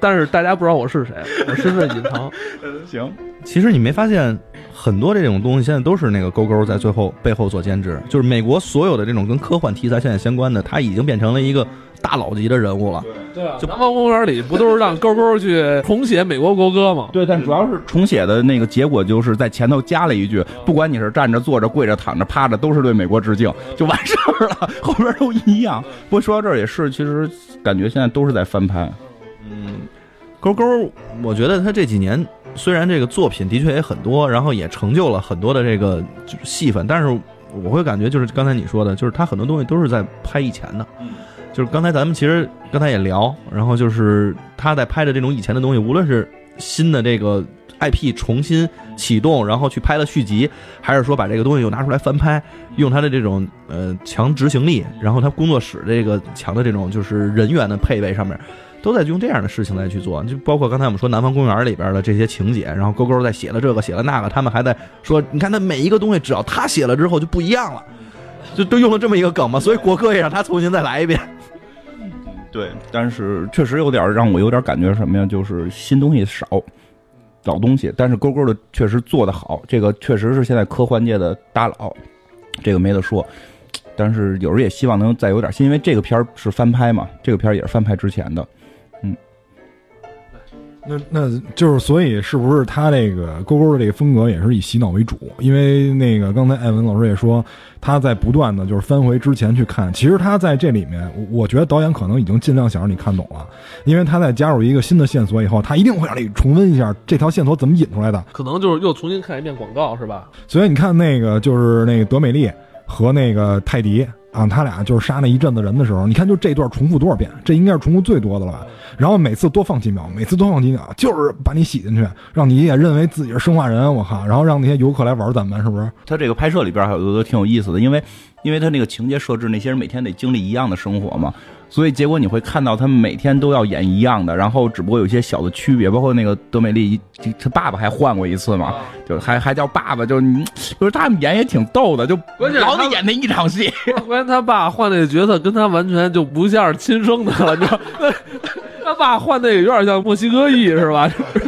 [0.00, 1.14] 但是大家不知道我是谁，
[1.46, 2.30] 我身份隐藏。
[2.86, 3.12] 行，
[3.44, 4.38] 其实你没发现
[4.72, 11.66] 很多这种东西现在都是那个勾勾在最后背后做监制，就是美国所有的这种跟科幻题材现在相关的，它已经变成了一个。
[12.00, 17.08] 大佬级的人物了，对啊，就南方公园里不都是让勾勾去重写美国国歌吗？
[17.12, 25.82] 对，但主要是重写的那个结果就是在前头加了一句，不管你是站着、坐着、跪着、躺着、趴着，都是对美国致敬，就完事儿了，后边都一样。
[26.08, 27.28] 不过说到这儿也是，其实
[27.62, 28.90] 感觉现在都是在翻拍。
[29.50, 29.80] 嗯，
[30.40, 30.64] 勾勾，
[31.22, 32.24] 我觉得他这几年
[32.54, 36.02] 虽然这个作品的确也很多，然后也成就了很多的这个
[36.42, 37.20] 戏份，但是
[37.62, 40.86] 我会感觉就是刚才你说的，就是他很多东西都是在拍以前的。
[41.58, 47.44] 就是刚才咱们其实刚才也聊，然后就是他在拍的这种以前的东西，无论是新的这个
[47.80, 50.48] IP 重新启动，然后去拍了续集，
[50.80, 52.40] 还是说把这个东西又拿出来翻拍，
[52.76, 58.38] 用他的这种呃强执行力，然后他工作室这个强的这种就是人员的配备上面，
[58.80, 60.22] 都在用这样的事情来去做。
[60.22, 67.82] 就包括刚才我们说《南方公园》里边的这些情节，然后勾勾在写了这个写了那个，他们还在说，你看他每一个东西，只要他写了之后就不一样了，
[68.54, 69.58] 就都用了这么一个梗嘛。
[69.58, 71.18] 所以国歌也让他重新再来一遍。
[72.50, 75.26] 对，但是确实有点让我有点感觉什么呀？
[75.26, 76.46] 就是新东西少，
[77.44, 77.92] 老东西。
[77.96, 81.94] 但是勾勾的确实做得好，这个确实是现在科幻界的大佬，
[82.62, 83.26] 这个没得说。
[83.94, 88.46] 但是有时候也希望能再有点新，因为这个片儿是翻拍嘛，这个片儿也是翻拍之前的。
[89.02, 89.16] 嗯
[90.88, 95.18] 那那就是，所以是不是他这个勾勾的这个风格也是以洗脑为主？
[95.38, 97.44] 因为那个刚才艾文老师也说，
[97.80, 99.92] 他在不断的就是翻回之前去看。
[99.92, 103.46] 其实他在这里面，我觉得导演可能已经尽量想让你看懂了，
[103.84, 108.24] 因为他在加入一个新的线索以后，他一定会让你重温一下这条线索怎么引出来的。
[108.32, 110.28] 可能就是又重新看一遍广告，是吧？
[110.46, 112.50] 所以你看那个就是那个德美丽
[112.88, 114.04] 和那个泰迪。
[114.30, 117.30] 啊，他俩就是杀那一阵子人的时候，你看就这段重复多少遍？
[117.42, 118.64] 这应该是重复最多的了吧。
[118.98, 123.92] 然后每次多放几秒，每次多放几秒，就是把你洗进去，让你也认为自己是生化人。
[123.92, 124.24] 我靠！
[124.26, 125.90] 然后让那些游客来玩咱们，是不是？
[126.04, 128.00] 他这个拍摄里边还有都挺有意思的，因为
[128.42, 131.32] 因为他那个情节设置，那些人每天得经历一样的生活嘛。
[131.70, 137.00] 所以结果你会看到他们每天都要演一样的，然后只不过有一些小的区别，包括那个德美丽，
[137.38, 138.74] 他爸爸还换过一次嘛，
[139.08, 140.44] 就还还叫爸爸，就你
[140.80, 142.18] 就是他们演也挺逗的，就
[142.60, 143.72] 老得演那一场戏。
[144.06, 147.80] 关键他爸换那个角色跟他完全就不像是亲生的了，你知道？
[148.84, 151.10] 他爸换那个有点像墨西哥裔是吧？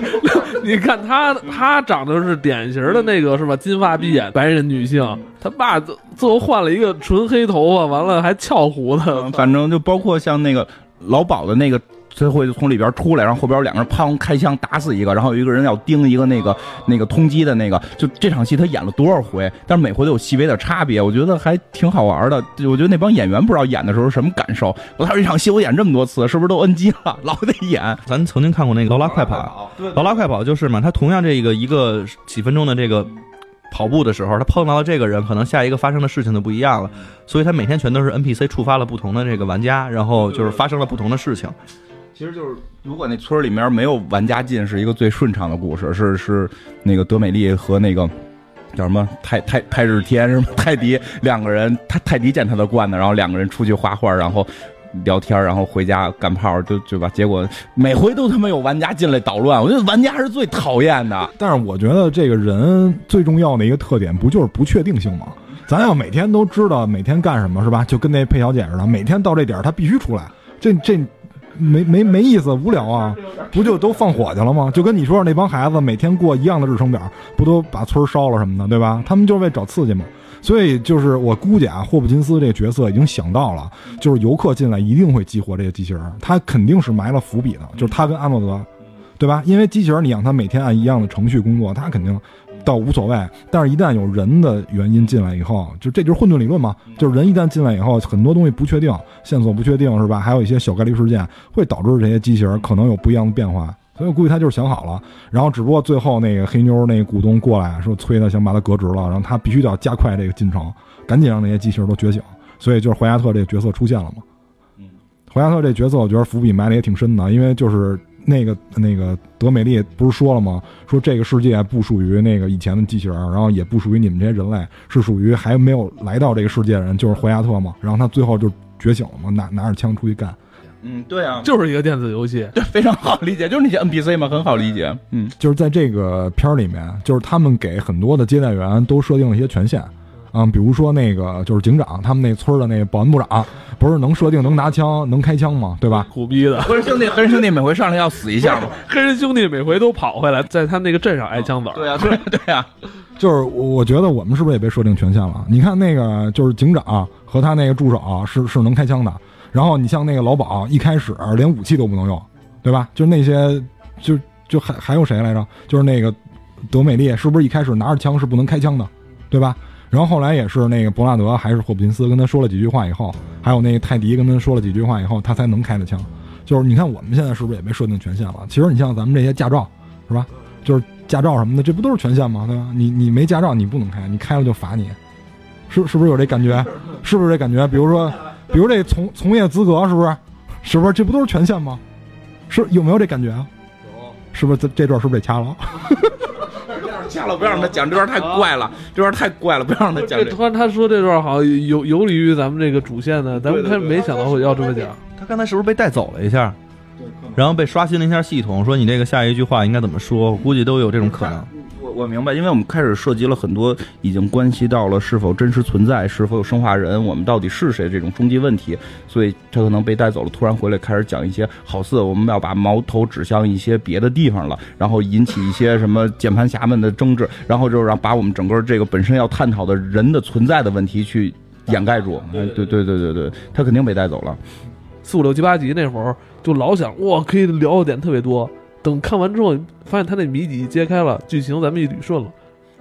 [0.64, 3.56] 你看他，他长得是典型的那个是吧？
[3.56, 5.04] 金发碧眼白人女性。
[5.40, 9.02] 他爸最最后换了一个纯黑头发，完了还翘胡子。
[9.32, 10.66] 反正就包括像那个
[11.00, 11.80] 老鸨的那个。
[12.16, 16.54] 他会从里边出来，然后后边有两个人砰开枪打死一个，然后有一个人要盯一个那个
[16.86, 19.50] 那个通缉的那个，就这场戏他演了多少回？
[19.66, 22.36] 但是每回都有细微的差别，我觉得还挺好玩的。
[22.68, 24.74] 我觉得那帮演员不知道演的时候什么感受。
[24.96, 27.18] 我操，一场戏我演这么多次，是不是都 NG 了？
[27.22, 27.96] 老得演。
[28.06, 33.06] 咱曾经看过那个《劳拉快跑》，《劳拉快跑》就是嘛，他同样这个一个几分钟的这个
[33.72, 36.90] 跑步的时候，他碰到了这个人，可能下一个发生的事情就不一样了。
[37.26, 41.48] 所以他每天全都是 NPC 触发了不同的这个玩家，然后就是发生了不同的事情。
[42.20, 45.94] 其实就是，如果那村里面没有玩家进，是一个最顺畅的故事。
[45.94, 46.46] 是是
[46.82, 48.06] 那个德美丽和那个
[48.74, 54.46] 叫什么泰泰泰日天什么 泰迪两个人，泰泰迪见他的惯呢，然后两个人出去画画，然后
[55.02, 57.08] 聊天，然后回家干炮，就就吧？
[57.08, 61.30] 结果每回都他妈有玩家进来捣乱，我觉得玩家是最讨厌的。
[61.38, 65.28] 但是我觉得这个人最重要的一个特点，不就是不确定性吗？
[65.66, 67.82] 咱要每天都知道每天干什么是吧？
[67.82, 71.00] 就跟那佩小姐似的，每天到这点他必须出来，这这
[71.60, 73.14] 没没没意思，无聊啊！
[73.52, 74.70] 不就都放火去了吗？
[74.74, 77.00] 就跟你说那帮孩子每天过一样的日程表，
[77.36, 79.02] 不都把村烧了什么的，对吧？
[79.06, 80.04] 他们就是为找刺激嘛。
[80.42, 88.58] 所以就是我估计啊，霍普金斯这个角色已经想到了，就是游客进来一定会激活这个机器人，他肯定是埋了伏笔的，就是他跟阿诺德，
[89.18, 89.42] 对吧？
[89.44, 92.18] 因为机器人你让他每天按一样的程序工作，他肯定
[92.64, 93.28] 倒无所谓。
[93.50, 98.92] 但是，一旦有人的原因进来以后，就这就是混沌理论嘛，就是人一旦进来以后，很多东西不确定，
[99.24, 100.20] 线索不确定，是吧？
[100.20, 103.74] 还有一些小概率事件会导致这些机器人可能有不一样的变化。
[103.96, 110.72] 所以我估计他就是想好了，然后只不过最后那个黑妞那个股东过来说催他想把他革职了，然后他必须得要加快这个进程，
[111.06, 112.22] 赶紧让那些机器人都觉醒。
[112.58, 114.22] 所以就是怀亚特这个角色出现了嘛。
[114.78, 114.86] 嗯，
[115.30, 120.62] 怀亚特这角色我觉得伏笔埋的也挺深的，因为就是那个那个德美丽不是说了吗？
[120.86, 127.74] 说这个世界不属于那个以前的机器人，然后也不属于你们这些人类，是属于还没有来到这个世界的人，就是怀亚特嘛。
[127.80, 130.34] 然后他最后就觉醒了嘛，拿拿着枪出去干。
[130.82, 132.48] 嗯，对啊，就是一个电子游戏。
[132.54, 134.96] 对，非常好理解，就是那些 NPC 嘛，很好理解。
[135.10, 139.82] 嗯，就是在这个片儿里面，就是他们给很多的接待员都设定了一些权限，
[140.32, 143.44] 嗯，比如说那个就是警长，他们那村儿的那个保安部长，
[143.78, 145.76] 不是能设定能拿枪、能开枪吗？
[145.80, 146.06] 对吧？
[146.12, 148.68] 苦逼的黑人兄弟，黑人兄弟每回上来要死一下嘛。
[148.88, 151.74] 黑人兄弟每回都跑回来，在他那个镇上挨枪子儿。
[151.74, 152.66] 对呀、对呀、对呀、
[153.18, 155.44] 就是我我觉得我们是不是也被设定权限了？
[155.48, 159.12] 你看那个就是警长和他那个助手是是能开枪的，
[159.52, 162.22] 然后你像那个老鸨一开始连武器都不能用，
[162.62, 162.88] 对吧？
[162.94, 163.62] 就是那些
[164.00, 164.18] 就
[164.48, 165.44] 就还还有谁来着？
[165.66, 166.14] 就是那个
[166.70, 168.86] 德美丽是不是一开始拿着枪是不能开枪的，
[169.28, 169.56] 对吧？
[169.90, 173.12] 然后后来也是那个伯纳德还是霍普金斯跟他说了几句话以后，
[173.42, 176.00] 还有那个泰迪跟他说了几句话以后，他才能开的枪。
[176.46, 178.46] 就是你看我们现在是不是也被设定权限了？
[178.48, 179.68] 其实你像咱们这些驾照
[180.08, 180.24] 是吧？
[180.64, 182.44] 就是驾照什么的，这不都是权限吗？
[182.46, 182.68] 对吧？
[182.74, 184.88] 你你没驾照你不能开，你开了就罚你，
[185.68, 186.64] 是是不是有这感觉？
[187.02, 187.66] 是不是这感觉？
[187.66, 188.12] 比如说，
[188.52, 190.16] 比如这从从业资格是不是？
[190.62, 191.78] 是不是这不都是权限吗？
[192.48, 193.46] 是有没有这感觉啊？
[194.32, 195.56] 是不是这这段是不是得掐了？
[197.10, 200.24] 掐了，不要让他讲这段太怪了，这段太怪了，不要让他讲这。
[200.24, 204.86] 这突然他说这段好像有有利于咱们这个主线呢，咱们他没想到会要这么讲。
[205.18, 206.54] 他刚才是不是被带走了一下？
[207.34, 210.30] 然后被刷新了一下系统，说你这个下一句话应该怎么说？
[210.30, 211.44] 我估计都有这种可能。
[211.90, 218.76] 我我明白，因为我们开始涉及了很多已经关系到了是否真实存在、是否有生化人、我们到底是谁这种终极问题，
[219.08, 231.32] 所以他可能被带走了，突然回来开始讲一些好似我们要把矛头指向一些别的地方了，然后引起一些什么键盘侠们的争执，然后就让把我们整个这个本身要探讨的人的存在的问题去
[231.66, 232.22] 掩盖住。
[232.32, 234.36] 哎，对对对对对，他肯定被带走了。
[235.02, 238.48] 四五六七八集那会儿就老想哇，可以聊的点特别多。
[238.82, 242.32] 等看完之后，发现他那谜底揭开了，剧情咱们一捋顺了，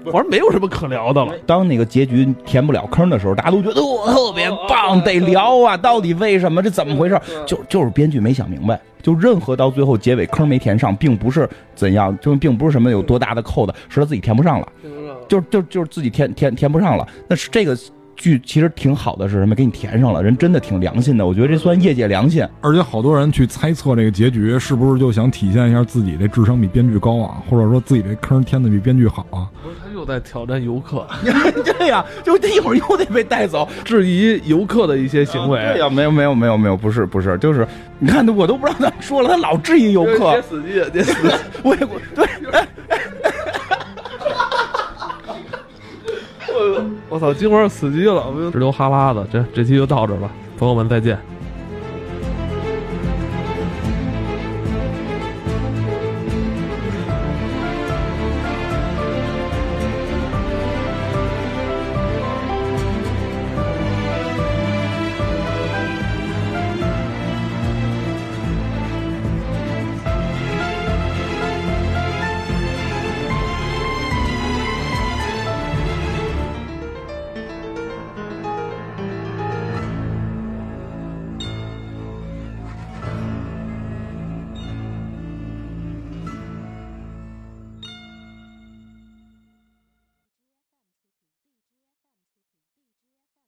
[0.05, 1.33] 好像没有什么可聊的了。
[1.45, 6.61] 当那个结局填不了坑的时候，大家都觉得我特别棒，得聊啊，到底为什么？
[6.63, 7.19] 这怎么回事？
[7.45, 14.71] 就就是编剧没想明白，就任何到最后结尾坑没填上，并不是怎样，就并不是什么有多大的扣的，是他自己填不上了，
[15.27, 17.05] 就就就是自己填填填不上了。
[17.27, 17.77] 那是这个
[18.19, 19.55] 剧其实挺好的，是什么？
[19.55, 22.45] 给你填上了，人真的挺良心的，我觉得这算业界良心。
[22.59, 29.47] 而且好多人去猜测这个结局，是不是就想体现一下自己这智商比编剧高啊，或者说自己这坑填的比编剧好啊？
[29.63, 31.07] 不是，他又在挑战游客，
[31.79, 35.57] 对呀，就这一会儿又得被带走，质疑游客的一些行为。
[35.73, 37.65] 对呀，没有没有没有没有，不是不是，就是
[37.99, 41.33] 你看我都不知道他说了，他老质疑游客别，死机，别死机。
[41.63, 42.27] 我也对。
[47.09, 49.25] 我操，今晚死机了，直流哈喇子。
[49.31, 51.17] 这这期就到这吧，朋友们再见。